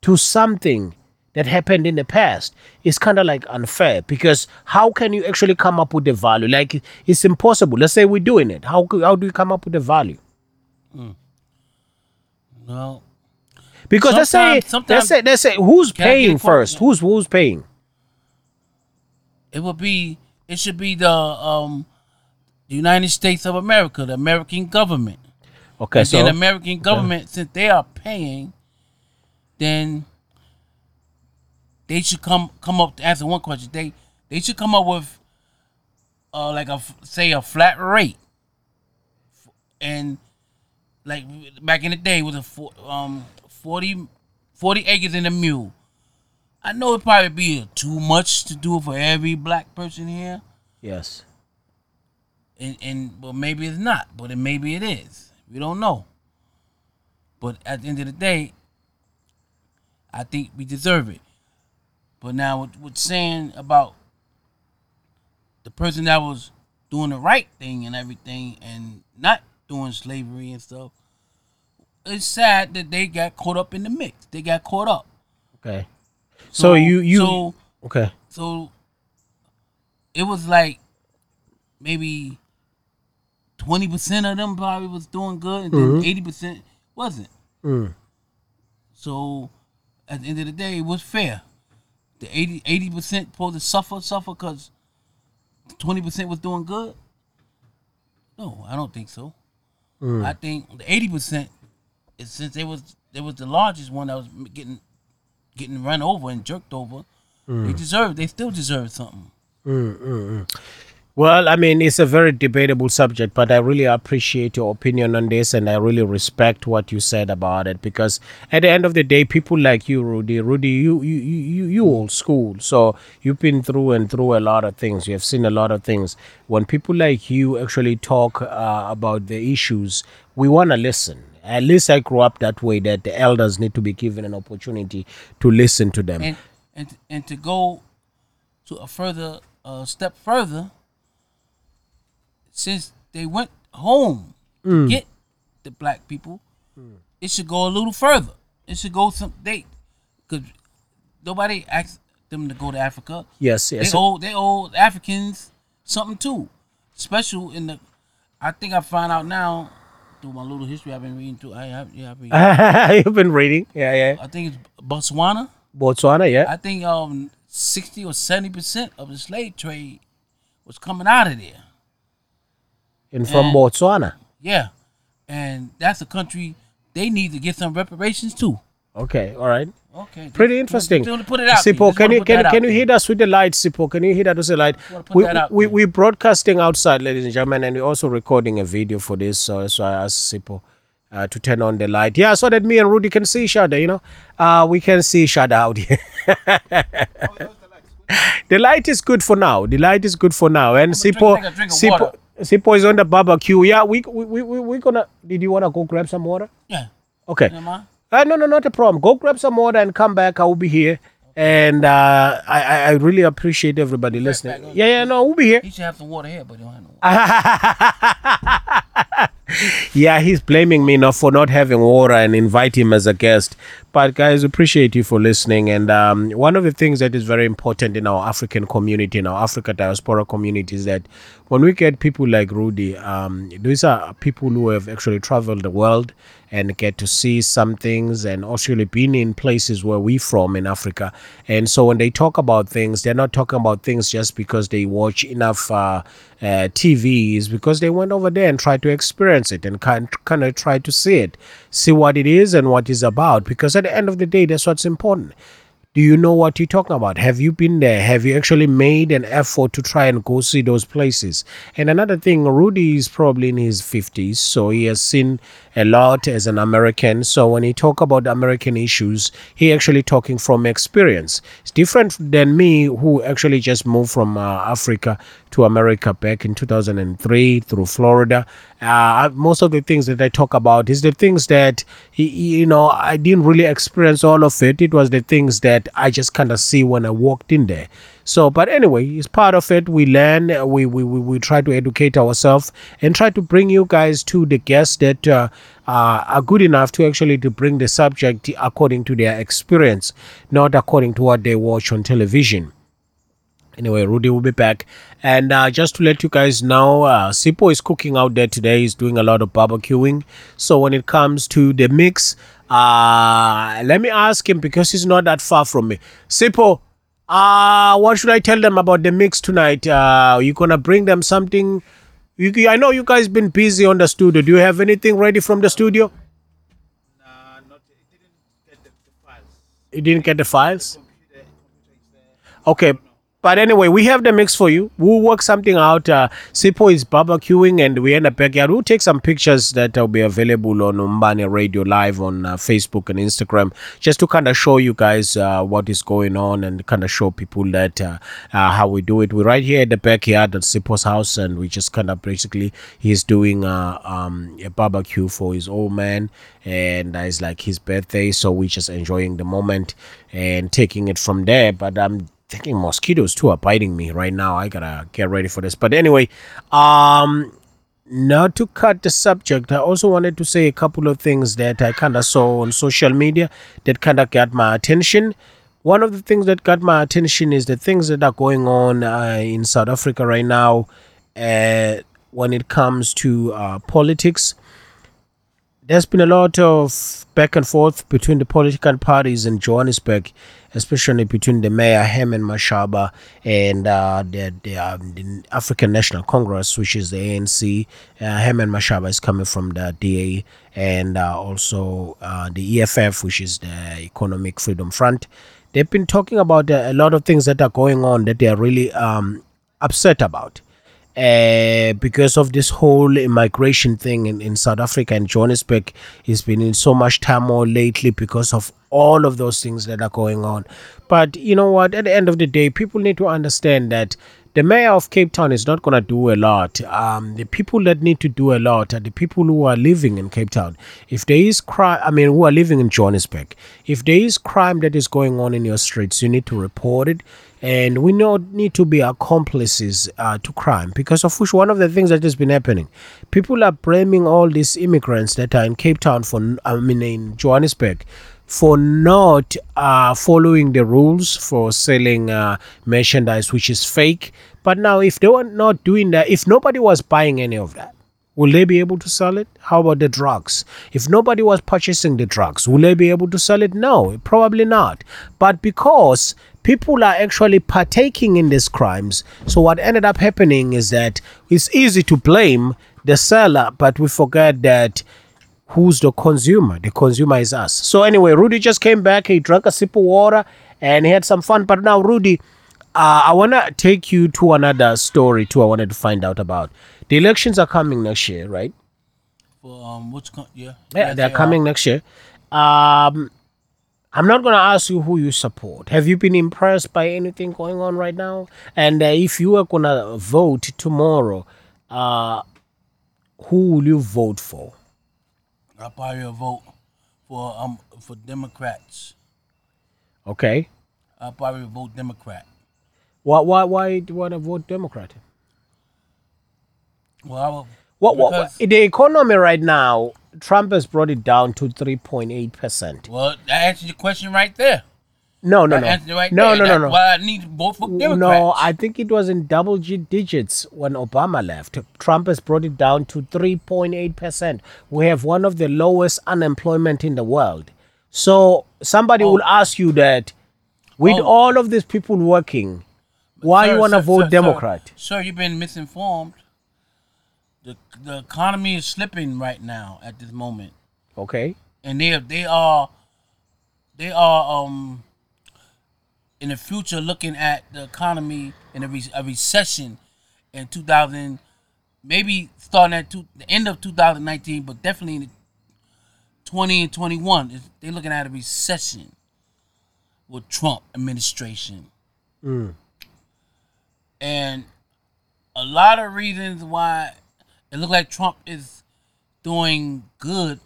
[0.04, 0.94] to something
[1.34, 5.56] that happened in the past It's kind of like unfair because how can you actually
[5.56, 6.48] come up with the value?
[6.48, 7.78] Like it's impossible.
[7.78, 8.66] Let's say we're doing it.
[8.66, 10.18] How, how do you come up with the value?
[12.68, 13.04] Well,
[13.90, 16.78] Because let's say, let's say, let's say, who's Can I get a paying first?
[16.78, 17.64] Who's who's paying?
[19.52, 20.18] it would be
[20.48, 21.86] it should be the um
[22.68, 25.20] the United States of America, the American government.
[25.80, 28.54] Okay, and so the American government, since they are paying,
[29.60, 30.06] then
[31.88, 33.70] they should come come up to answer one question.
[33.72, 33.94] They
[34.30, 35.20] they should come up with
[36.34, 38.18] uh like a say a flat rate,
[39.82, 40.18] and
[41.06, 41.26] like
[41.62, 44.08] back in the day with a four, um 40,
[44.54, 45.74] 40 acres in a mule.
[46.62, 50.42] I know it probably be too much to do for every black person here,
[50.82, 51.24] yes,
[52.58, 55.32] and and but maybe it's not, but it, maybe it is.
[55.52, 56.06] We don't know.
[57.42, 58.54] But at the end of the day,
[60.14, 61.20] I think we deserve it.
[62.24, 63.96] But now, what, what's saying about
[65.64, 66.52] the person that was
[66.90, 70.94] doing the right thing and everything, and not doing slavery and stuff,
[72.06, 74.26] it's sad that they got caught up in the mix.
[74.32, 75.06] They got caught up.
[75.58, 75.86] okay.
[76.52, 77.56] So, you you so
[77.86, 78.12] okay?
[78.30, 78.72] so
[80.14, 80.80] it was like
[81.82, 82.38] maybe
[83.58, 86.62] twenty percent of them probably was doing good, and then 80 percent
[86.96, 87.30] wasn't.
[87.66, 87.96] Mm.
[88.94, 89.50] So
[90.08, 91.42] at the end of the day, it was fair.
[92.24, 94.72] The 80 percent supposed to suffer, suffer because
[95.78, 96.94] twenty percent was doing good.
[98.38, 99.34] No, I don't think so.
[100.02, 100.26] Mm.
[100.26, 101.50] I think the eighty percent
[102.18, 104.80] is since they was they was the largest one that was getting
[105.58, 107.04] getting run over and jerked over.
[107.48, 107.78] They mm.
[107.78, 108.16] deserve.
[108.16, 109.30] They still deserve something.
[109.66, 110.48] Mm,
[111.16, 115.30] Well, I mean, it's a very debatable subject, but I really appreciate your opinion on
[115.30, 117.84] this, and I really respect what you said about it.
[117.84, 118.20] Because
[118.52, 121.86] at the end of the day, people like you, Rudy, Rudy, you you you you,
[121.86, 125.06] old school, so you've been through and through a lot of things.
[125.06, 126.18] You have seen a lot of things.
[126.48, 130.04] When people like you actually talk uh, about the issues,
[130.36, 131.24] we want to listen.
[131.44, 132.80] At least I grew up that way.
[132.80, 135.06] That the elders need to be given an opportunity
[135.42, 136.24] to listen to them.
[136.24, 136.38] and
[136.74, 137.84] and and to go
[138.66, 140.72] to a further uh, step further,
[142.54, 145.06] since they went home to get
[145.64, 146.40] the black people,
[147.20, 148.32] it should go a little further.
[148.66, 149.66] It should go some they,
[150.28, 150.46] because
[151.26, 153.26] nobody asked them to go to Africa.
[153.40, 153.92] yes, They yes.
[153.94, 155.52] owe they owe Africans
[155.84, 156.48] something too
[156.96, 157.80] special in the.
[158.40, 159.70] I think I found out now
[160.22, 161.54] through my little history I've been reading too.
[161.54, 164.16] I have yeah, I've been, You've been reading, yeah, yeah.
[164.22, 165.50] I think it's Botswana.
[165.78, 166.46] Botswana, yeah.
[166.48, 170.00] I think um sixty or seventy percent of the slave trade
[170.66, 171.63] was coming out of there.
[173.14, 174.16] And from and- Botswana.
[174.42, 174.70] Yeah,
[175.28, 176.56] and that's a country
[176.94, 178.60] they need to get some reparations too.
[178.96, 179.70] Okay, all right.
[179.96, 181.04] Okay, Pretty interesting.
[181.04, 181.60] just Put it out.
[181.60, 183.90] Sipo, can you can, can you hit us with the light, Sipo?
[183.90, 184.76] Can you hit us with the light?
[185.14, 188.98] We, we, we, are broadcasting outside, ladies and gentlemen, and we're also recording a video
[188.98, 189.38] for this.
[189.38, 190.62] So why I asked Sipo
[191.12, 192.18] uh, to turn on the light.
[192.18, 194.02] Yeah, so that me and Rudy can see each other, you know.
[194.38, 196.00] Uh, we can see each other out here.
[198.50, 199.68] the light is good for now.
[199.68, 200.74] The light is good for now.
[200.76, 202.16] And Sipo, drink Sipo.
[202.42, 203.62] Sipo is on the barbecue.
[203.64, 205.08] Yeah, we we we we we gonna.
[205.26, 206.50] Did you wanna go grab some water?
[206.68, 206.88] Yeah,
[207.28, 207.50] Okay.
[207.54, 207.88] you man.
[208.12, 209.02] Uh, no, no, not a problem.
[209.02, 210.40] Go grab some water and come back.
[210.40, 211.00] I will be here.
[211.36, 214.64] And uh, I, I really appreciate everybody listening.
[214.76, 215.62] Yeah, yeah, no, we'll be here.
[215.64, 219.30] You should have some water here, but he don't have no water.
[219.94, 223.56] Yeah, he's blaming me not for not having water and invite him as a guest.
[223.92, 225.70] But guys, appreciate you for listening.
[225.70, 229.28] And um, one of the things that is very important in our African community, in
[229.28, 231.04] our Africa diaspora community, is that
[231.50, 235.70] when we get people like Rudy, um, these are people who have actually traveled the
[235.70, 236.12] world
[236.50, 240.66] and get to see some things and actually been in places where we from in
[240.66, 241.12] Africa.
[241.48, 244.86] And so when they talk about things, they're not talking about things just because they
[244.86, 246.04] watch enough uh,
[246.44, 250.44] uh, TVs, because they went over there and tried to experience it and kind kind
[250.44, 251.38] of try to see it,
[251.72, 253.46] see what it is and what it's about.
[253.46, 255.34] Because at the end of the day, that's what's important.
[255.96, 257.20] Do you know what you're talking about?
[257.20, 258.02] Have you been there?
[258.02, 261.46] Have you actually made an effort to try and go see those places?
[261.78, 265.40] And another thing, Rudy is probably in his 50s, so he has seen
[265.76, 267.24] a lot as an American.
[267.24, 271.44] So when he talk about American issues, he actually talking from experience.
[271.62, 275.20] It's different than me, who actually just moved from uh, Africa
[275.54, 278.46] to America back in 2003 through Florida.
[278.82, 281.84] Uh, most of the things that I talk about is the things that
[282.16, 284.82] you know I didn't really experience all of it.
[284.82, 287.88] It was the things that I just kind of see when I walked in there.
[288.26, 289.90] So, but anyway, it's part of it.
[289.90, 290.50] We learn.
[290.52, 294.24] uh, We we we, we try to educate ourselves and try to bring you guys
[294.26, 295.28] to the guests that.
[295.28, 295.50] Uh,
[295.86, 300.14] uh, are good enough to actually to bring the subject according to their experience,
[300.50, 302.72] not according to what they watch on television.
[303.78, 304.86] Anyway, Rudy will be back.
[305.24, 308.82] And uh, just to let you guys know, uh, Sipo is cooking out there today.
[308.82, 310.24] He's doing a lot of barbecuing.
[310.58, 312.36] So when it comes to the mix,
[312.70, 316.00] uh, let me ask him because he's not that far from me.
[316.28, 316.82] Sipo,
[317.30, 319.88] uh, what should I tell them about the mix tonight?
[319.88, 321.82] Uh, you gonna bring them something?
[322.36, 324.42] You, I know you guys been busy on the studio.
[324.42, 326.12] Do you have anything ready from the studio?
[329.94, 330.98] You didn't get the files?
[332.66, 332.94] Okay.
[333.44, 334.90] But anyway, we have the mix for you.
[334.98, 336.08] We'll work something out.
[336.08, 338.72] Uh, Sipo is barbecuing and we're in the backyard.
[338.72, 343.10] We'll take some pictures that will be available on Umbani Radio Live on uh, Facebook
[343.10, 346.86] and Instagram just to kind of show you guys uh, what is going on and
[346.86, 348.18] kind of show people that uh,
[348.54, 349.34] uh, how we do it.
[349.34, 352.72] We're right here at the backyard at Sipo's house and we just kind of basically,
[352.98, 356.30] he's doing uh, um, a barbecue for his old man
[356.64, 358.32] and it's like his birthday.
[358.32, 359.96] So we're just enjoying the moment
[360.32, 361.74] and taking it from there.
[361.74, 364.56] But I'm thinking mosquitoes too are biting me right now.
[364.56, 365.74] I gotta get ready for this.
[365.74, 366.30] But anyway,
[366.72, 367.58] um,
[368.06, 371.82] not to cut the subject, I also wanted to say a couple of things that
[371.82, 373.50] I kind of saw on social media
[373.86, 375.34] that kind of got my attention.
[375.82, 379.04] One of the things that got my attention is the things that are going on
[379.04, 380.88] uh, in South Africa right now
[381.36, 381.98] uh,
[382.30, 384.54] when it comes to uh, politics
[385.86, 390.32] there's been a lot of back and forth between the political parties in Johannesburg,
[390.74, 393.12] especially between the mayor Herman Mashaba
[393.44, 397.86] and uh, the, the, um, the African National Congress, which is the ANC.
[398.20, 400.44] Uh, Herman Mashaba is coming from the DA,
[400.76, 405.28] and uh, also uh, the EFF, which is the Economic Freedom Front.
[405.74, 408.48] They've been talking about uh, a lot of things that are going on that they
[408.48, 409.44] are really um,
[409.82, 410.62] upset about
[411.16, 415.92] uh, because of this whole immigration thing in, in South Africa and Johannesburg
[416.26, 420.10] has been in so much turmoil lately because of all of those things that are
[420.10, 420.66] going on.
[421.08, 421.94] But you know what?
[421.94, 424.16] At the end of the day, people need to understand that
[424.54, 426.80] the mayor of Cape Town is not going to do a lot.
[426.82, 430.20] Um, the people that need to do a lot are the people who are living
[430.20, 430.78] in Cape Town.
[431.10, 433.56] If there is crime, I mean, who are living in Johannesburg.
[433.88, 437.08] If there is crime that is going on in your streets, you need to report
[437.08, 437.22] it.
[437.64, 441.78] And we not need to be accomplices uh, to crime because of which one of
[441.78, 442.90] the things that has been happening,
[443.32, 447.38] people are blaming all these immigrants that are in Cape Town for, I mean, in
[447.38, 448.06] Johannesburg
[448.54, 454.32] for not uh, following the rules for selling uh, merchandise which is fake.
[454.62, 457.96] But now, if they were not doing that, if nobody was buying any of that,
[458.36, 459.48] will they be able to sell it?
[459.60, 460.66] How about the drugs?
[460.92, 463.74] If nobody was purchasing the drugs, will they be able to sell it?
[463.74, 465.04] No, probably not.
[465.40, 470.92] But because people are actually partaking in these crimes, so what ended up happening is
[470.92, 475.02] that it's easy to blame the seller, but we forget that
[475.74, 476.80] who's the consumer?
[476.80, 477.74] The consumer is us.
[477.74, 479.28] So anyway, Rudy just came back.
[479.28, 480.46] He drank a sip of water
[480.82, 481.66] and he had some fun.
[481.66, 482.40] But now, Rudy,
[482.96, 485.62] uh, I want to take you to another story too.
[485.62, 486.72] I wanted to find out about
[487.10, 488.74] the elections are coming next year, right?
[489.62, 490.74] For um, which con- yeah, Yeah,
[491.08, 491.38] Yes, they're they are.
[491.38, 492.02] coming next year.
[492.52, 493.32] Um,
[494.16, 495.90] I'm not going to ask you who you support.
[495.90, 498.48] Have you been impressed by anything going on right now?
[498.76, 501.48] And uh, if you were to vote tomorrow,
[501.90, 502.44] uh,
[503.46, 504.74] who will you vote for?
[505.84, 506.62] I probably will vote
[507.28, 509.16] for um for Democrats.
[510.26, 510.70] Okay.
[511.20, 512.46] I probably will vote Democrat.
[513.24, 515.14] Why, why, why do you want to vote Democrat?
[517.26, 517.68] Well, I will.
[518.00, 523.08] What, what, because- the economy right now, Trump has brought it down to 3.8%.
[523.08, 524.84] Well, that answers your question right there.
[525.46, 525.88] No, no, no.
[525.88, 526.90] right no, no, no, no.
[526.90, 528.18] Why I need vote for Democrats.
[528.20, 531.78] No, I think it was in double G digits when Obama left.
[532.00, 534.62] Trump has brought it down to 3.8%.
[534.90, 537.72] We have one of the lowest unemployment in the world.
[538.10, 540.32] So somebody will ask you that
[540.98, 541.24] with Oh.
[541.26, 542.86] all of these people working,
[543.42, 544.92] why Sir, you want to vote sir, sir, Democrat?
[544.96, 546.34] Sir, you've been misinformed.
[547.64, 550.72] The the economy is slipping right now at this moment,
[551.18, 551.56] Okay.
[551.84, 552.90] and they they are
[553.98, 555.04] they are um
[556.44, 559.98] in the future looking at the economy in a, re- a recession
[560.52, 561.40] in 2000,
[562.04, 565.30] maybe starting at two, the end of 2019, but definitely in
[566.44, 567.50] 20 and 21.
[567.52, 569.16] is- They're looking at a recession
[570.28, 571.90] with Trump administration.
[572.44, 572.74] Mm.
[574.20, 574.66] And
[575.56, 577.12] a lot of reasons why
[577.72, 578.84] it looked like Trump is
[579.44, 580.60] doing good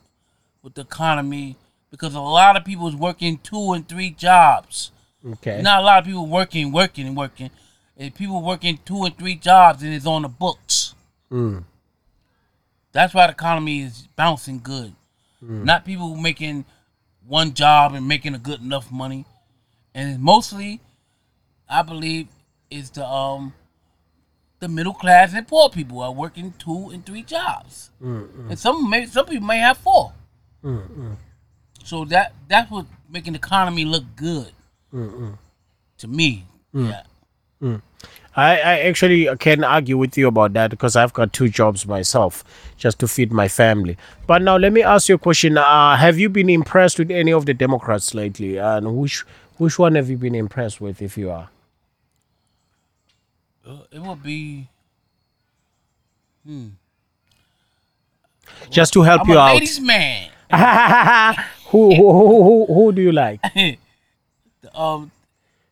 [0.63, 1.55] with the economy
[1.91, 4.91] because a lot of people is working two and three jobs.
[5.33, 5.61] Okay.
[5.61, 7.49] Not a lot of people working, working, working.
[7.97, 10.93] And people working two and three jobs and it's on the books.
[11.31, 11.63] Mm.
[12.91, 14.93] That's why the economy is bouncing good.
[15.39, 15.63] Hmm.
[15.63, 16.65] Not people making
[17.27, 19.25] one job and making a good enough money.
[19.93, 20.79] And mostly,
[21.69, 22.27] I believe,
[22.69, 23.53] is the um
[24.59, 27.91] the middle class and poor people are working two and three jobs.
[27.99, 28.49] Hmm, hmm.
[28.49, 30.13] And some may some people may have 4
[31.83, 34.51] So that that's what making the economy look good.
[35.99, 36.45] To me.
[36.73, 37.01] Yeah.
[38.35, 42.43] I, I actually can argue with you about that because I've got two jobs myself
[42.77, 43.97] just to feed my family.
[44.27, 45.57] But now let me ask you a question.
[45.57, 48.57] Uh, have you been impressed with any of the Democrats lately?
[48.57, 49.23] And which
[49.57, 51.49] which one have you been impressed with if you are?
[53.67, 54.67] Uh, It would be
[58.69, 59.53] Just to help I'm you out.
[59.55, 60.29] ladies man.
[61.69, 63.41] who, who, who, who, who do you like?
[64.73, 65.11] um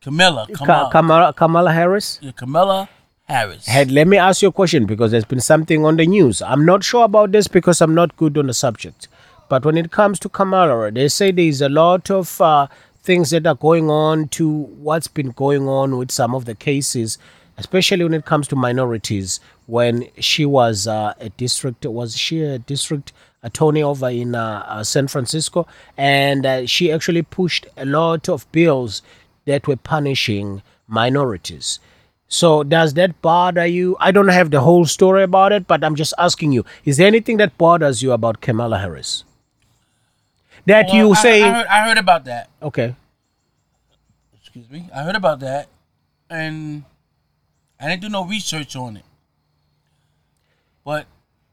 [0.00, 0.46] Camilla.
[0.52, 2.18] Ka- Kamala, Kamala, Kamala Harris?
[2.22, 2.88] yeah, Kamala
[3.24, 3.66] Harris.
[3.66, 6.40] Head, let me ask you a question because there's been something on the news.
[6.42, 9.08] I'm not sure about this because I'm not good on the subject.
[9.48, 12.68] But when it comes to Kamala, they say there's a lot of uh,
[13.02, 17.18] things that are going on to what's been going on with some of the cases,
[17.58, 19.40] especially when it comes to minorities.
[19.66, 23.12] When she was uh, a district, was she a district
[23.46, 25.66] attorney over in uh, uh, San Francisco?
[25.96, 29.02] And uh, she actually pushed a lot of bills
[29.46, 31.78] that were punishing minorities.
[32.28, 33.96] So does that bother you?
[34.00, 37.06] I don't have the whole story about it, but I'm just asking you: Is there
[37.06, 39.22] anything that bothers you about Kamala Harris?
[40.66, 42.50] That Well, you I- say, I, heard, I heard about that.
[42.60, 42.94] okay,
[44.40, 44.88] Excuse me.
[44.94, 45.68] I heard about that,
[46.28, 46.82] and
[47.78, 49.04] I didn't do no research on it.
[50.84, 51.06] But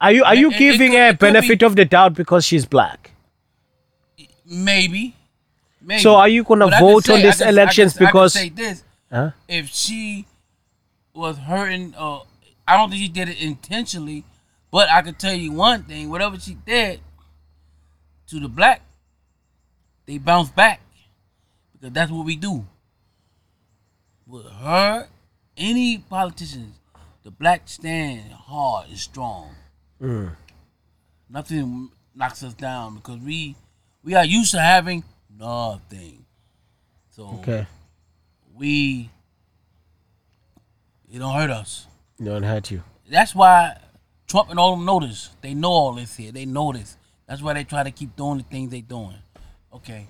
[0.03, 2.45] are you are you It- it giving could- her benefit be- of the doubt because
[2.45, 3.11] she's black?
[4.45, 5.15] maybe,
[5.81, 6.01] maybe.
[6.01, 8.49] So are you gonna But vote on say- these I can- I elections because- I
[8.49, 9.31] this: Huh?
[9.47, 10.25] if she
[11.13, 12.19] was hurting, uh,
[12.67, 14.23] I don't think she did it intentionally.
[14.71, 16.99] But I can tell you one thing: whatever she did
[18.27, 18.81] to the black,
[20.07, 20.81] they bounce back
[21.73, 22.65] because that's what we do.
[24.25, 25.07] With her,
[25.57, 26.75] any politicians,
[27.23, 29.55] the black stand hard and strong.
[31.29, 33.55] Nothing knocks us down because we
[34.03, 35.03] we are used to having
[35.39, 36.25] nothing.
[37.11, 37.65] So Okay,
[38.55, 39.09] we
[41.11, 41.87] it don't hurt us.
[42.21, 42.83] don't hurt you.
[43.09, 43.77] That's why
[44.27, 45.29] Trump and all them know this.
[45.41, 46.31] They know all this here.
[46.31, 46.97] They know this.
[47.27, 49.15] That's why they try to keep doing the things they doing.
[49.73, 50.07] Okay.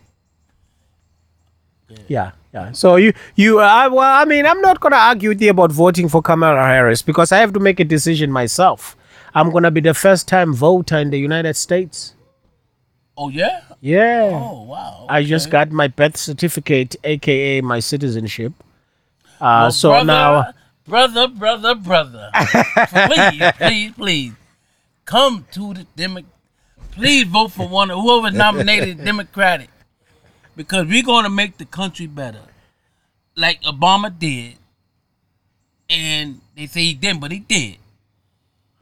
[2.08, 2.72] Yeah, yeah.
[2.72, 6.10] So you, you, uh, well, I mean, I'm not gonna argue with you about voting
[6.10, 8.96] for Kamala Harris because I have to make a decision myself.
[9.36, 12.14] I'm gonna be the first time voter in the United States.
[13.18, 13.62] Oh yeah.
[13.82, 14.30] Yeah.
[14.34, 15.06] Oh wow.
[15.10, 18.54] I just got my birth certificate, aka my citizenship.
[19.42, 20.54] Uh, Well, so brother, now,
[20.88, 22.30] brother, brother, brother,
[22.92, 24.32] please, please, please,
[25.06, 26.22] come to the Demo.
[26.92, 29.70] Please vote for one whoever nominated Democratic,
[30.56, 32.42] because we're gonna make the country better,
[33.36, 34.56] like Obama did.
[35.90, 37.78] And they say he didn't, but he did,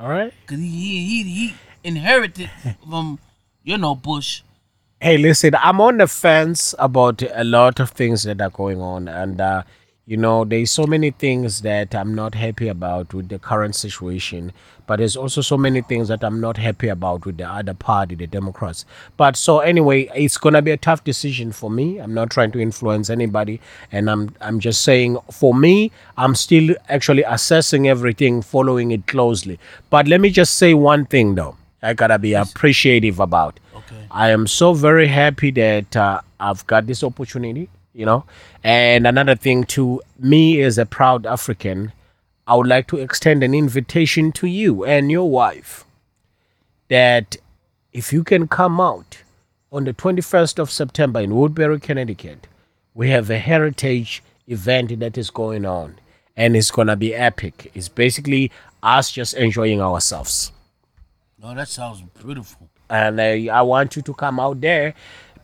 [0.01, 0.33] all right.
[0.47, 2.49] cause he he he, he inherited
[2.89, 3.19] from
[3.63, 4.41] you know Bush.
[4.99, 9.07] Hey, listen, I'm on the fence about a lot of things that are going on,
[9.07, 9.63] and uh,
[10.11, 14.51] you know, there's so many things that I'm not happy about with the current situation.
[14.85, 18.15] But there's also so many things that I'm not happy about with the other party,
[18.15, 18.83] the Democrats.
[19.15, 21.97] But so anyway, it's gonna be a tough decision for me.
[21.99, 26.75] I'm not trying to influence anybody, and I'm I'm just saying for me, I'm still
[26.89, 29.59] actually assessing everything, following it closely.
[29.89, 33.61] But let me just say one thing though, I gotta be appreciative about.
[33.73, 34.07] Okay.
[34.11, 38.25] I am so very happy that uh, I've got this opportunity, you know.
[38.63, 41.91] And another thing, to me as a proud African,
[42.47, 45.85] I would like to extend an invitation to you and your wife
[46.89, 47.37] that
[47.93, 49.23] if you can come out
[49.71, 52.47] on the 21st of September in Woodbury, Connecticut,
[52.93, 55.97] we have a heritage event that is going on
[56.35, 57.71] and it's going to be epic.
[57.73, 58.51] It's basically
[58.83, 60.51] us just enjoying ourselves
[61.41, 62.67] No, that sounds beautiful.
[62.89, 64.93] and I, I want you to come out there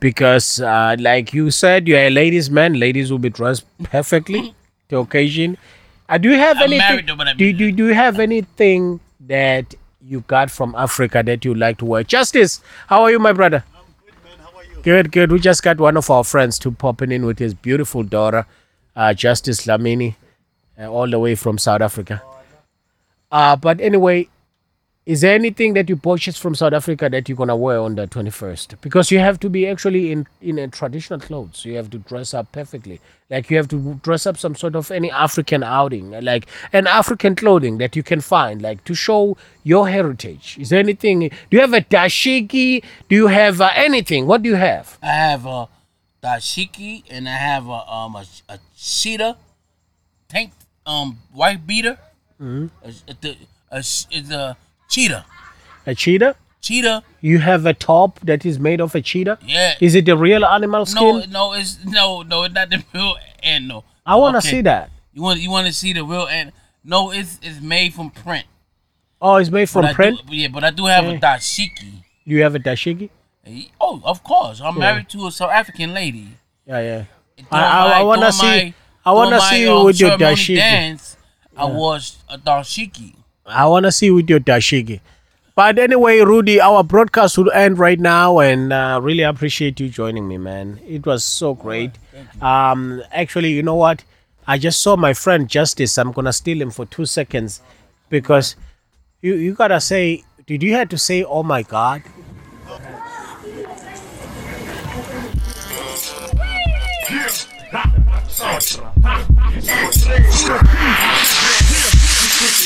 [0.00, 2.74] because uh, like you said you're a ladies man.
[2.74, 4.54] Ladies will be dressed perfectly
[4.88, 5.56] to occasion.
[6.08, 9.00] Uh, do you have I'm anything married I do, mean- do, do you have anything
[9.20, 12.02] that you got from africa that you like to wear?
[12.02, 13.64] Justice how are you my brother?
[14.82, 18.02] Good good we just got one of our friends to popping in with his beautiful
[18.04, 18.46] daughter
[18.96, 20.14] uh, justice lamini
[20.80, 22.22] uh, all the way from south africa.
[23.30, 24.28] Uh, but anyway
[25.08, 28.06] is there anything that you purchased from South Africa that you're gonna wear on the
[28.06, 28.78] 21st?
[28.82, 31.64] Because you have to be actually in in a traditional clothes.
[31.64, 33.00] You have to dress up perfectly.
[33.30, 37.34] Like you have to dress up some sort of any African outing, like an African
[37.34, 40.58] clothing that you can find, like to show your heritage.
[40.60, 41.20] Is there anything?
[41.20, 42.84] Do you have a dashiki?
[43.08, 44.26] Do you have uh, anything?
[44.26, 44.98] What do you have?
[45.02, 45.68] I have a
[46.22, 49.38] dashiki and I have a um a, a cheetah
[50.28, 50.52] tank
[50.84, 51.98] um white beater.
[52.38, 52.66] Mm-hmm.
[52.86, 53.36] A, a,
[53.70, 54.56] a, it's a
[54.88, 55.24] cheetah.
[55.86, 56.36] A cheetah?
[56.60, 57.02] Cheetah.
[57.20, 59.38] You have a top that is made of a cheetah?
[59.44, 59.74] Yeah.
[59.80, 61.20] Is it the real animal skin?
[61.20, 63.84] no, no, it's no, no, it's not the real and no.
[64.04, 64.48] I want to Okay.
[64.50, 64.90] see that.
[65.12, 66.52] You want you want to see the real and
[66.84, 68.46] no, it's it's made from print.
[69.20, 70.20] Oh, it's made from But print.
[70.26, 71.12] Do, yeah, but I do have Yeah.
[71.12, 72.04] a dashiki.
[72.24, 73.10] You have a dashiki?
[73.80, 74.60] Oh, of course.
[74.60, 76.28] I'm married to a South African lady.
[76.66, 77.04] Yeah, yeah.
[77.36, 78.46] During I, I, I want to see.
[78.46, 78.74] my-
[79.06, 80.56] I want to see you um, with your dashiki.
[80.56, 81.16] Dance,
[81.56, 83.14] I was a dashiki.
[83.48, 85.00] I want to see with your dashiki.
[85.54, 90.28] But anyway, Rudy, our broadcast will end right now, and uh, really appreciate you joining
[90.28, 90.78] me, man.
[90.86, 91.92] It was so great.
[92.40, 94.04] Um, actually, you know what?
[94.46, 95.98] I just saw my friend Justice.
[95.98, 97.60] I'm gonna steal him for two seconds,
[98.08, 98.54] because
[99.20, 100.22] you you gotta say.
[100.46, 102.02] Did you have to say, "Oh my God"?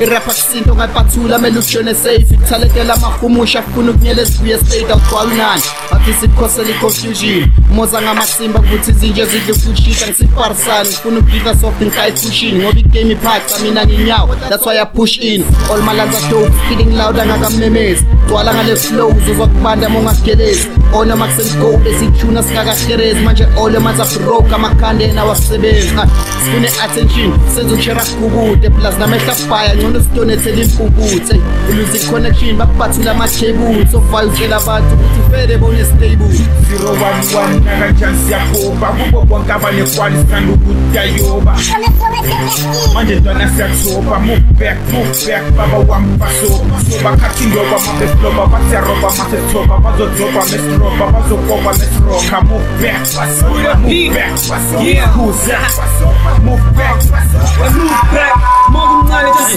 [0.00, 2.26] irapha kusinto ngapathula amele ujone safe.
[2.34, 9.24] Ithalekela amahumusha afuna ukunyela esibuye state awugcwala nani athi sikhosela i-confusion moza ngamasimba kuthi izinje
[9.26, 14.36] zidle fushisa ngisifarisani ngifuna ukudlika soft ngikayifushini ngoba igame iphatha mina nginyawo.
[14.48, 15.44] That's why i push in.
[15.70, 22.42] All malanza dope feeling loud angakamemezi gcwala ngale flow uzozwa kubanda mongagelezi ona makusengigode siyithuna
[22.42, 23.20] sikakaherezi.
[23.20, 26.06] Manje ole manza broke amakhande wena wakusebenzi Ah,
[26.44, 33.86] sifune attention senze ukushera kukude plus namehla fire ngcono sidonethele impuputhe uluze connection bakubathula ama-cable
[33.92, 36.28] sofaya utshela abantu ukuthi fede bone stable.
[36.68, 41.56] 011 nakanjani siyaphupha kubo bonke abanekwali sithanda ukudayoba
[42.94, 46.80] manje ntwana siyathoba move back move back baba wami basoba.
[46.90, 53.74] Soba khathi ndoba mabesiloba basiyaroba masethoba bazodzoba mesiroba bazokoba mesiroka move back basoba.
[53.74, 54.82] Move back basoba.
[54.82, 55.12] Yeah.
[55.12, 57.70] Kuze, basoba move back basoba.
[57.70, 58.34] Move back.
[58.68, 59.56] Mawumncane just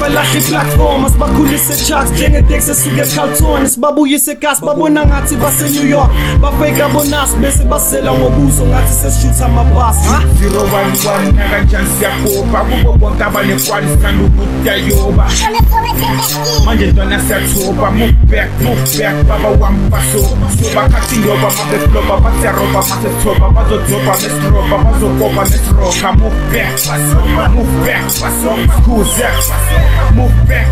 [0.00, 6.10] sebalahle iplatform asibakhulise charts njengetex esuke ecarlton sibabuyise egas babona ngathi base-new york.
[6.40, 10.22] Bafake abonas bese basela ngobuso ngathi sesishutha amabhasi ha?
[10.44, 15.26] 011 nakanjani siyaphupha kubo bonke abanekwali sithanda ukudayoba
[16.64, 22.72] manje ntwana siyathoba move back move back baba wami basoba soba khathi ndoba mabesiloba basiyaroba
[22.72, 29.24] masethoba bazodzoba mesiroba bazokoba mesiroka move back basoba move back basoba kuze
[30.14, 30.66] move back.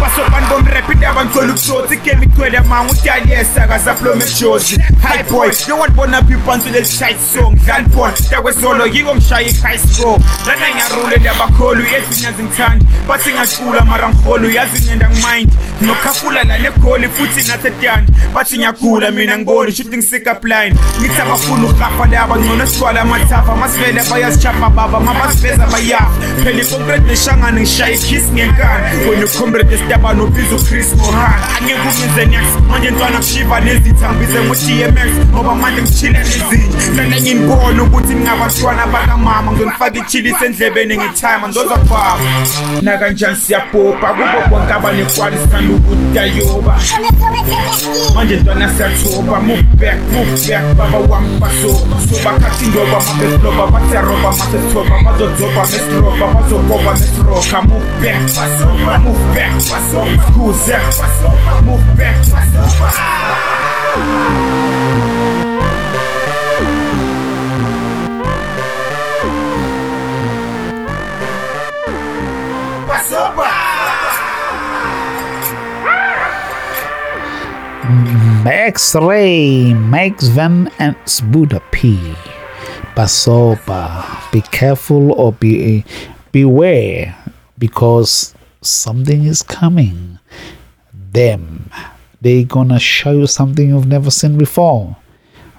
[0.00, 5.92] Basobani bomrap indaba ngicela ukusothi igame igcwele manga udaliyesa kazaplome ejozi hi boy no one
[5.94, 7.54] bona phiphansi leli-shite song.
[7.64, 14.08] Dlala ibhola dakwezolo yiko ngishaya i-high score lana ngiyarule ndabakholu ezinye azingithandi bathi ngiyacula mara
[14.08, 20.74] ngiholu yazi ngenda ngimind nokhafula la negoli futhi nasedandi bathi ngiyagula mina ngiboni shuthi ngisikapline
[21.00, 26.10] ngithi abafuna ukurhafa laba ngcono sigcwala amathafa masivele bayazijapha baba mabasiveza bayafa
[26.44, 32.44] phela ikonkrete neshangane ngishaya ikhisi ngenkani wena ucomrade esitabani ubiza uchris mohan angeke ubize nex
[32.70, 39.52] manje ntwana kushiva nezitha ngibize ngo-dmx ngoba manje ngichile nezinye hlale nginibona ukuthi ningabantwana bakamama
[39.52, 42.16] ngizonifaka ichilisi endlebeni ngithima ngizozababa
[42.82, 46.78] nakanjani siyabhobha kubo bonke abanekwali sithanda ukudayoba
[48.14, 54.32] manje ntwana siyathoba move back move back baba wami basoba soba khathi ndoba mabesiloba basiyaroba
[54.32, 59.52] masethoba bazodzoba mesiroba bazokoba mesiroka move back move back
[60.32, 62.90] kuze basoba move back basoba
[79.74, 81.98] Max Van and Sbuda P.
[82.94, 84.04] Basoba.
[84.32, 85.84] Be careful or be
[86.32, 87.16] beware
[87.60, 90.18] because something is coming.
[90.92, 91.70] Them.
[92.20, 94.96] They gonna show you something you've never seen before.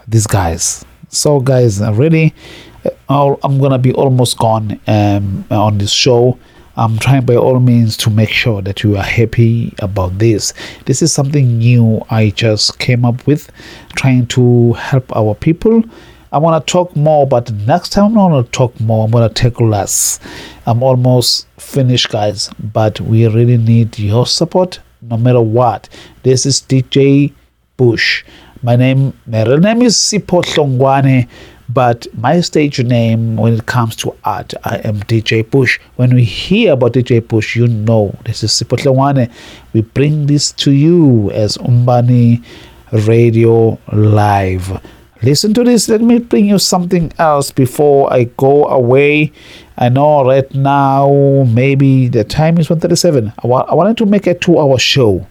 [0.08, 0.84] These guys.
[1.08, 2.34] So guys, really
[3.10, 6.38] uh, I'm gonna be almost gone um, on this show.
[6.78, 10.54] I'm trying by all means to make sure that you are happy about this.
[10.86, 13.52] This is something new I just came up with,
[13.96, 15.84] trying to help our people.
[16.34, 19.04] I want to talk more, but next time I'm going to talk more.
[19.04, 20.18] I'm going to tackle less.
[20.66, 25.90] I'm almost finished, guys, but we really need your support no matter what.
[26.24, 27.34] This is DJ
[27.76, 28.24] Bush.
[28.64, 31.28] My name, my real name is Sipho Hlongwane,
[31.68, 35.82] but my stage name when it comes to art, I am DJ Bush.
[35.98, 39.30] When we hear about DJ Bush, you know this is Sipho Hlongwane.
[39.74, 42.42] We bring this to you as Umbani
[42.94, 44.80] Radio Live.
[45.24, 45.88] Listen to this.
[45.88, 49.32] Let me bring you something else before I go away.
[49.78, 53.32] I know right now maybe the time is 137.
[53.44, 55.28] I, wa- I wanted to make a two hour show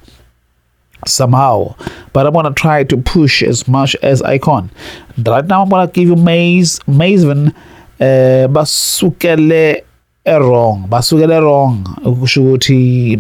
[1.07, 1.75] somehow
[2.13, 4.69] but i'm gonna try to push as much as i can
[5.27, 7.49] right now i'm gonna give you maze mazeven
[8.01, 9.83] uh, basukele
[10.27, 13.17] wrong basukele wrong ukusho ukuthi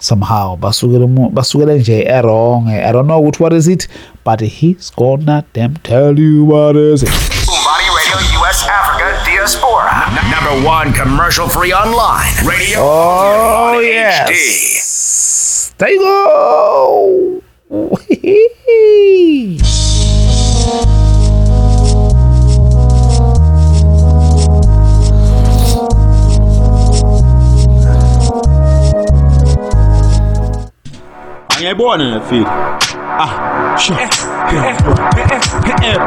[0.00, 1.30] somehow basukele umu-
[1.78, 3.88] nje wrong i don't know what what is it
[4.24, 7.10] but he's gonna them tell you what is it
[7.48, 10.06] Umbani Radio US Africa Diaspora.
[10.08, 12.78] N- number one commercial free online radio.
[12.80, 14.30] oh HD.
[14.30, 17.42] yes there you go
[31.70, 32.46] é boa, né, filho?
[33.22, 33.76] Ah,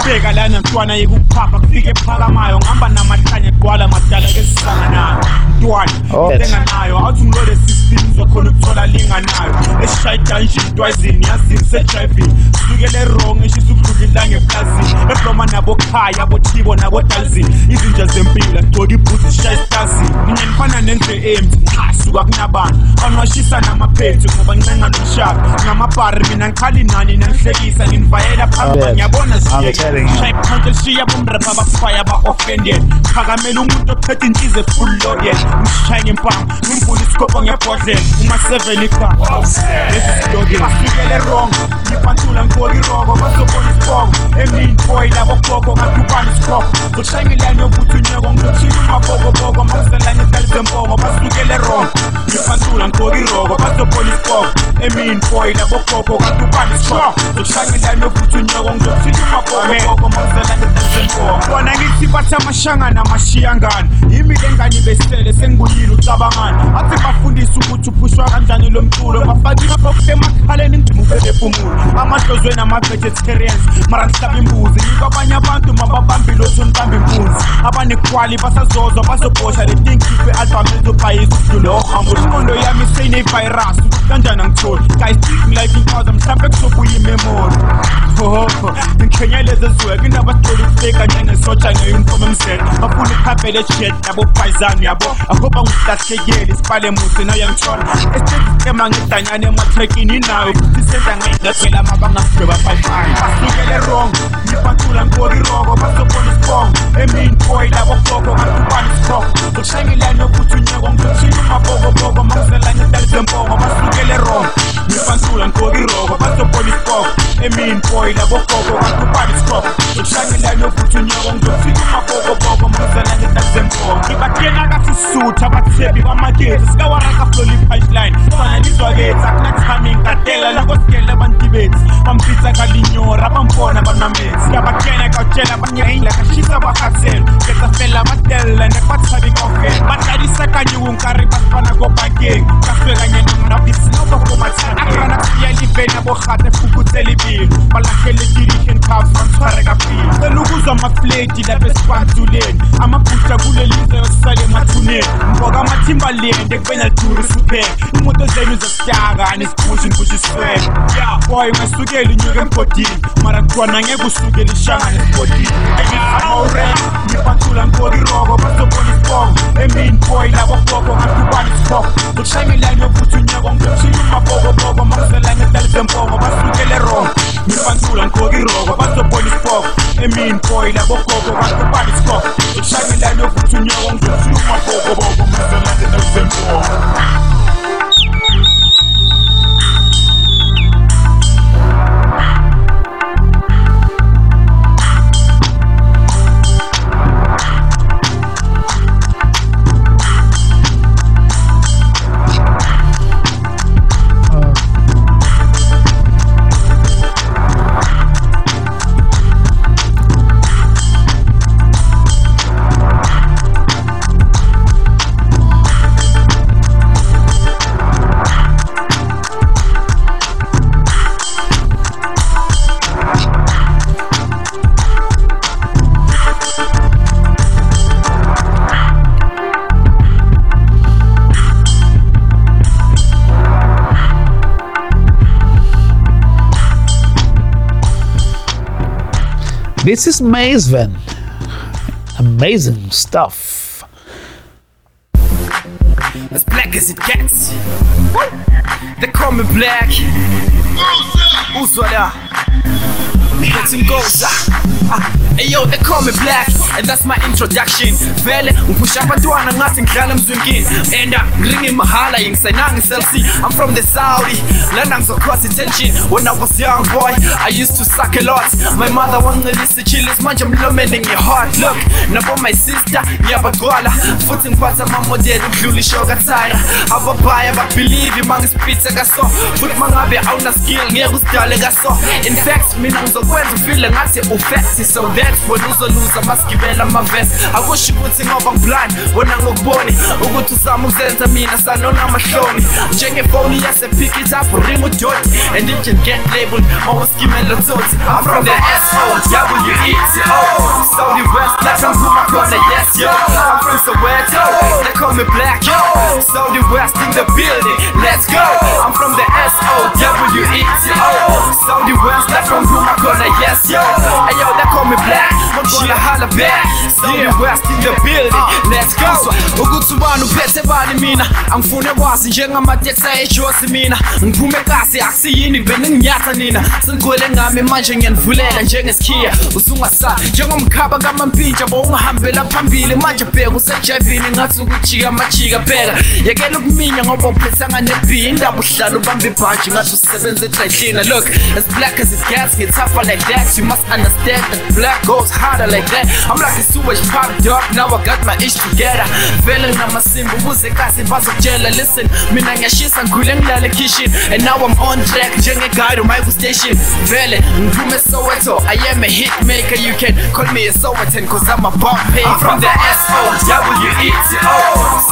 [0.04, 5.18] bheka lana mntwana yekuqhapha kufike ephakamayo ngihamba namahlanye gwala madala kesisanganayo
[5.60, 5.92] mntwana
[6.34, 9.56] enganayo awuthi ngilole sistini zokhona ukuthola linganayo.
[9.84, 12.34] Eshaya ijanshini twazini yazini sejivini
[12.68, 15.12] sukele erong eshisa ukudlulilanga eplazini.
[15.12, 22.04] Ebloma nabokhaya abotibo nabodalzini izinja zempilo agcoka ibhuthi ishaya esitazini mina nifana nendle emthi cha
[22.04, 23.06] suka kunabantu.
[23.06, 27.18] Anwashisa namaphethu ngoba ncenga nomshaka ngamabhari mina ngikhali nani?
[27.18, 32.84] Nangihlekisa nginivayela phamba ngiyabona zishayiphankelishiya bomrapa abafaya aba-offended
[33.14, 34.90] phakamela umuntu ophethe inhlizi oh, efull
[35.22, 39.40] ngisishaye ngempama ngimvula isikopho ngebhodlela uma-seven ikhala
[39.92, 40.24] lesi
[41.26, 41.52] wrong.
[41.88, 48.76] Ngipantula ngigqoka iroko bazobona isibongo emini boy labo gogo kadubani isikhoko zoshayingilani yokuthi unyeko ngizothila
[48.84, 51.88] umabokoboko makuselane dalizembongo basukele wrong.
[52.28, 54.50] Ngipantula ngigqoka iroko bazobona isibongo
[54.82, 62.08] emini boy labo gogo kadubani isikhoko zoshayingilani yokuthi unyeko ngizothila umabokoboko makuselane dalizembongo bona ngithi
[62.08, 63.04] bathi amashangana
[64.10, 70.78] yimi le ngane besele sengibuyile ucabangani athi bafundisa ukuthi uphushwa kanjani lo mculo bafake emakhaleni
[70.78, 79.04] ngidumubelefumulo amadlozweni ama-vegetarians mara ngihlaba imbuzi yiko abanye abantu mababambile othi nibambe impunzi abanekwali basazozwa
[79.04, 86.12] bazobhosha le tinkipe album ezobhayisa ukudlula ohambo ingqondo yami seyinevayirasi ukuthi kanjani angitholi guys ngingayikwazi
[86.12, 87.58] mhlawumbe kuzokuyimemory
[88.20, 88.48] hoho
[88.96, 96.54] ngikhenyeleze zwe kunabatholi ukufika njengesotsha ngeyunifomu emzela bafuna ukukhabhela ejet yabo phayizane yabo ahoba ngihlahlekeli
[96.54, 97.84] isibale musi noyangithola
[98.16, 104.12] esitema ngedanyane emathrekini nayo futhi senza ngeyingaphela amabangasidweba phayifani basukele rong
[104.46, 111.42] ngibacula nkoriroko bazobona isibongo emini boy labo gogo kanti ubani isibongo ushengilane yokuthi unyeko ngizothinya
[111.42, 114.48] umabokoboko makuzelanye dalizembongo basukele rong
[115.14, 117.08] usanhlula ngigqoka iroko basobola isiboko
[117.44, 126.02] emini boy labogogo kakubala isikoko ngikushangelani yovuthi unyoko ngizofika umabokoboko muzana ngetakuzemboko ngibakuyena kasusutha abathebi
[126.02, 135.10] bamakethu sikawarakafola i-pipeline fana nizwakethi akunatiming katela lakosikele abantu bethu bamfitsa kalinyora bambona banametsi ngiyabakuyena
[135.10, 137.32] kawutshela abanye ayila kashisa bahaselwa
[146.16, 155.08] fukutsela ibilo balahlele dirihen cars bantshware kapilo selukuzwa amafleti lapha esipantuleni amabhusha kulelizwe yosisale emathuneni
[155.36, 157.68] mboka amathimbalende kubena liduri suphela.
[157.94, 160.66] Imoto zenu zesitaka nesiphushi nipusha isifele
[160.98, 162.98] ya boy ungasukela unyuke emgodini.
[163.24, 165.50] Mara khona ngeke usukele ishangane esibhodini
[166.22, 169.40] amawurela ngipantula ngigqoka iroko bazobona isibongo.
[169.62, 175.46] Emini boy labo gogo kadubani isikhoko zokushayingilani yokuthi unyeko ngizothila umabokoboko makuzelane
[176.04, 177.08] dalizembongo basukele wrong
[177.48, 179.68] ngipantula ngigqoka iroko bazobona isibongo
[180.04, 185.86] emini boy labo gogo kadubani isikhoko zokushayingilani yokuthi unyeko ngizothila umabokoboko makuzelane
[239.84, 240.96] This is Mazeven.
[242.18, 243.84] Amazing stuff.
[246.32, 247.50] As black as it gets.
[249.02, 249.90] They call me black.
[251.60, 252.14] Uzwala.
[253.44, 254.00] Let's go.
[254.24, 254.48] Ah,
[254.92, 255.20] ah.
[255.38, 257.96] Hey yo, they call me black, and that's my introduction.
[258.24, 260.66] Vele, ngipusha abantwana ngathi ngidlala emzwinkini
[260.96, 264.38] and ngringi mahala yingisayinanga iselsi I'm from the Saudi,
[264.76, 268.46] lana ngizocross attention When I was young boy, I used to suck a lot.
[268.78, 271.78] My mother wangicelisa chillis manje mlomeni nge-hot Look,
[272.12, 273.90] nabo my sister, ngiyabagcwala.
[274.28, 276.56] Futhi ngiphatha amamodeli ukudlula ishoka tire
[276.96, 279.24] Ababhaya babelieve mangispitha kaso.
[279.56, 281.98] Futhi mangabe awuna skill ngeke usidale kaso.
[282.28, 288.26] In fact, mina ngizokuba kukwenza ufile ngathi ufesi so wena uzoluza masigibela amavesi akusho ukuthi
[288.26, 289.98] ngoba ngiblind wona ngokuboni.
[290.22, 292.68] Ukuthi uzama ukuzenza mina sanona amahloni.
[292.94, 298.46] Njengefoni yase-pick it up ring udoti and it can get labeled mawuskimela toti i'm from
[298.46, 300.40] the s-o-w-e-t-o
[300.96, 303.10] Saudi West, like I'm from corner, yes yo.
[303.10, 304.44] I'm from Soweto,
[304.86, 305.74] they call me Black yo.
[306.22, 308.44] Saudi West in the building, let's go.
[308.84, 311.10] I'm from the S-O-W-E-T-O
[311.66, 312.94] Saudi West, like from my
[313.24, 313.80] corner, yes yo.
[313.80, 316.66] Hey yo, they call me Black, I'm gonna holla back.
[316.92, 318.70] Saudi West in the building, uh.
[318.70, 319.32] let's go.
[319.64, 321.30] Ukuthi ubani uphethe bani mina?
[321.52, 324.00] Angifune kwazi njengamatexa ejosi mina.
[324.24, 325.60] Ngiphume kasi akusiyini?
[325.60, 326.64] Ngivele nginyatha nina.
[326.86, 332.96] Sengigcwele ngami manje ngiyanivulela njengesikhiya usungasali njengomkhaba kamampintsha bowungahambela phambili.
[332.96, 335.94] Manje bheka usejavini ngathi ukujika amajika bheka.
[336.26, 341.26] Yekela ukuminya ngoba uphethanga nebhi indaba uhlala ubamba ibhaji ngathi usebenza edrayhlina look
[341.58, 343.46] as black as it gets get tougher like that.
[343.54, 346.10] You must understand that black goes harder like that.
[346.26, 349.06] I'm like a sewage pipe dog now I got my ish together.
[349.46, 355.06] Vele namasimba ukuze kasi bazokutshela listen mina ngiyashisa ngikhule ngilala kitchen and now I'm on
[355.06, 356.74] track njengeguide on my station.
[357.06, 358.58] Vele ngiphume Soweto.
[358.66, 362.02] I am a hit maker you can call me a Sowetan cause I'm a bomb
[362.18, 364.56] pay from the S-O-W-E-T-O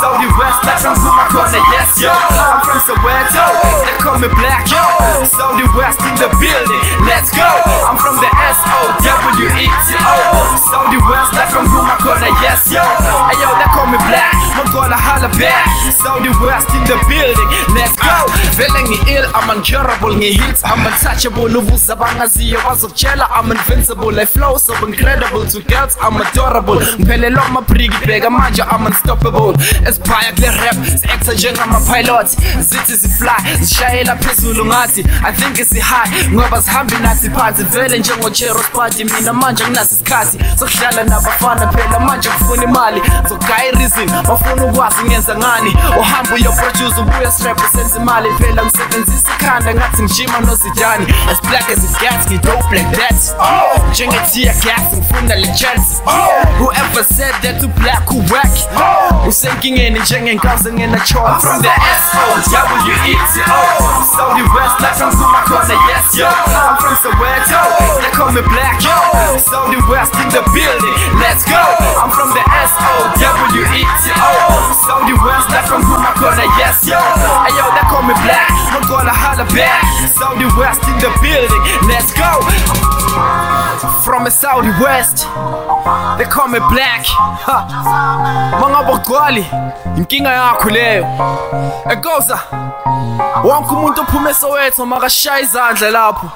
[0.01, 2.09] Saudi West like I'm from corner yes yo.
[2.09, 3.45] I'm from Soweto
[3.85, 4.81] they call me black yo.
[5.29, 7.45] Saudi West in the building let's go
[7.82, 10.15] I'm from the S-O-W-E-T-O
[10.69, 12.84] Saudi West like from my corner yes yo.
[13.29, 14.34] Hey yo they call me black.
[14.55, 15.65] I'm gonna holla back.
[15.91, 17.49] Saudi West in the building.
[17.75, 18.27] Let's go.
[18.57, 21.55] Vele ngi-ill I'm uncurable ngi-hit I'm untouchable.
[21.57, 24.19] Ubuza bangaziyo bazokutshela I'm invincible.
[24.19, 25.45] I flow so incredible.
[25.47, 26.82] To girls I'm adorable.
[26.82, 29.53] Ngiphelelwa amabriki bheka manje I'm unstoppable.
[29.59, 32.27] It's esibhaya kule rap si-acta njengama-pilot
[32.59, 39.03] zithi zifly zishayela phezulu ngathi I think isi-high ngoba zihambi nathi phansi vele njengocheros party
[39.03, 40.38] mina manje nginaso isikhathi.
[40.59, 43.01] Sokudlala nabafana phela manje ngifuna imali.
[43.30, 45.78] Zogaya i-reason bafuna ukwazi ngenza ngani.
[45.99, 48.63] Uhamba uyoproduce ubuya sirepresent imali phela.
[48.65, 53.15] Ngisebenzisa ikhanda ngathi ngijima nozidani as black as it gets ngidope like that.
[53.91, 56.01] Njengetiya gas ngifuna le chance.
[56.59, 58.51] Whoever said that to black who whack?
[59.28, 61.67] Usenkingeni njengenkazi ngena-chon Saudi
[64.41, 66.28] West like I'm my corner yes yo.
[66.28, 67.61] I'm from Soweto
[68.01, 68.95] they call me black yo.
[69.38, 70.95] Saudi West in the building.
[71.20, 71.62] Let's go.
[72.01, 72.43] I'm from the
[73.22, 74.32] S-O-W-E-T-O
[74.88, 76.99] Saudi West like I'm from my corner yes yo.
[77.45, 78.49] Hey yo they call me black.
[78.74, 79.84] I'm gonna holla back.
[80.14, 81.62] Saudi West in the building.
[81.88, 82.41] Let's go.
[84.03, 85.28] From the Saudi West
[86.18, 87.05] they call me black.
[87.07, 88.57] Ha.
[88.62, 89.45] Mangabogcwali
[89.97, 91.05] inkinga yakho leyo.
[91.89, 92.39] Egoza
[93.43, 96.30] wonke umuntu ophume esowetho makashaya izandla lapho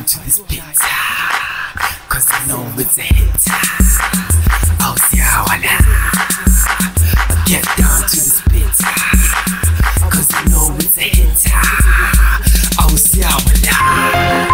[0.00, 0.88] Down to this pizza.
[2.08, 3.28] Cause I know it's a hit
[4.80, 5.58] Oh, see how I
[7.44, 8.86] Get down to this pizza.
[10.10, 11.44] Cause I know it's a hit
[12.80, 14.49] Oh, see how I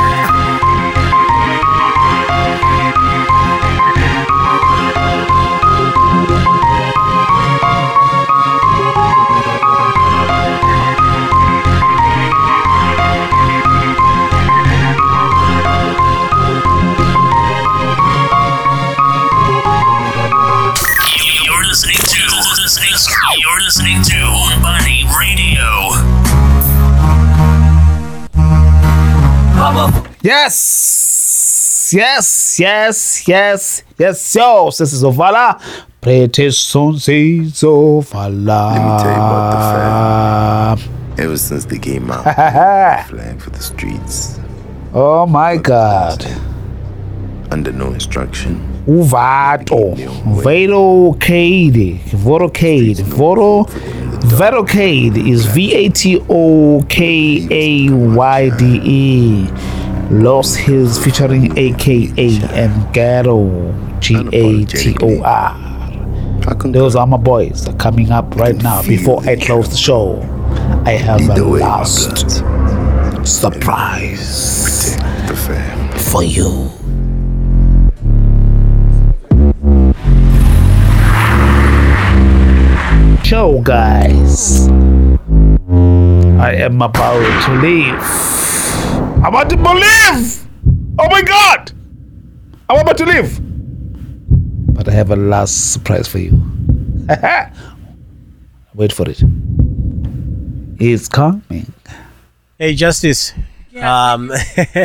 [30.26, 34.70] Yes, yes, yes, yes, yes, yo.
[34.70, 35.54] Sisi Zovala.
[36.00, 38.72] Pretty Sonsi Zovala.
[38.74, 41.24] Let me tell you about the fam.
[41.24, 42.24] Ever since they came out,
[43.06, 44.40] flying for the streets
[44.92, 46.26] oh my God.
[47.52, 48.58] under no instruction.
[48.88, 49.94] Uvato.
[50.42, 52.00] Vatocade.
[52.10, 53.00] Vatocade.
[53.02, 53.64] Voto.
[54.34, 59.85] Vatocade is V A T O K A Y D E.
[60.10, 63.74] Lost Hills featuring AKA and Ghetto.
[63.98, 65.66] G A T O R.
[66.70, 68.82] Those are my boys coming up right now.
[68.82, 70.20] Before I close the show,
[70.84, 72.44] I have a last
[73.26, 74.94] surprise
[76.12, 76.70] for you.
[83.24, 84.68] Show, guys.
[86.38, 88.45] I am about to leave.
[89.26, 90.46] I'm about to believe.
[91.00, 91.72] Oh my God.
[92.68, 93.40] I'm about to leave.
[94.72, 96.40] But I have a last surprise for you.
[98.76, 99.20] Wait for it.
[100.78, 101.72] It's coming.
[102.56, 103.34] Hey, Justice.
[103.72, 104.12] Yeah.
[104.12, 104.30] Um,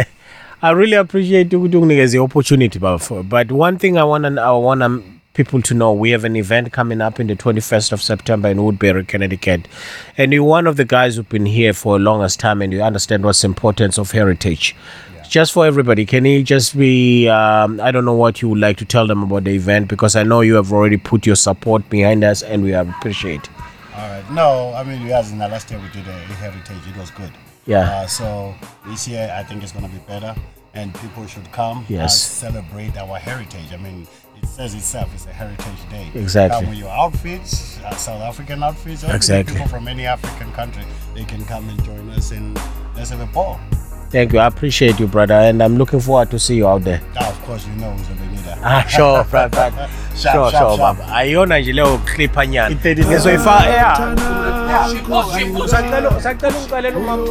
[0.63, 4.51] I really appreciate you giving doing the opportunity, but but one thing I want I
[4.53, 8.49] want people to know we have an event coming up in the 21st of September
[8.49, 9.67] in Woodbury, Connecticut,
[10.17, 12.81] and you're one of the guys who've been here for a longest time, and you
[12.81, 14.75] understand what's the importance of heritage.
[15.29, 17.29] Just for everybody, can you just be?
[17.29, 20.17] Um, I don't know what you would like to tell them about the event because
[20.17, 23.49] I know you have already put your support behind us, and we appreciate.
[23.95, 24.29] All right.
[24.31, 27.31] No, I mean, as in the last year we did a, heritage, it was good.
[27.65, 27.89] Yeah.
[27.89, 28.53] Uh, so
[28.87, 30.35] this year I think it's going to be better,
[30.73, 31.85] and people should come.
[31.87, 32.43] Yes.
[32.43, 33.71] Uh, celebrate our heritage.
[33.71, 34.07] I mean,
[34.41, 36.09] it says itself it's a heritage day.
[36.15, 36.61] Exactly.
[36.61, 39.03] Come with your outfits, uh, South African outfits.
[39.03, 39.55] Exactly.
[39.55, 40.83] People from any African country,
[41.13, 42.59] they can come and join us, and
[42.95, 43.59] let's have a ball.
[44.09, 44.39] Thank you.
[44.39, 47.01] I appreciate you, brother, and I'm looking forward to see you out there.
[47.15, 48.59] Now, of course, you know who's a Benita.
[48.61, 49.73] Ah, sure, right, right.
[49.73, 50.97] Sharp, sure, sharp, sure, sharp.
[50.97, 51.13] baba.
[51.13, 52.75] Ayiona nje leyo clip anyana.
[52.75, 54.15] Ngizoyifaka yeah.
[55.67, 57.27] Sacela sacela ungixolele umama.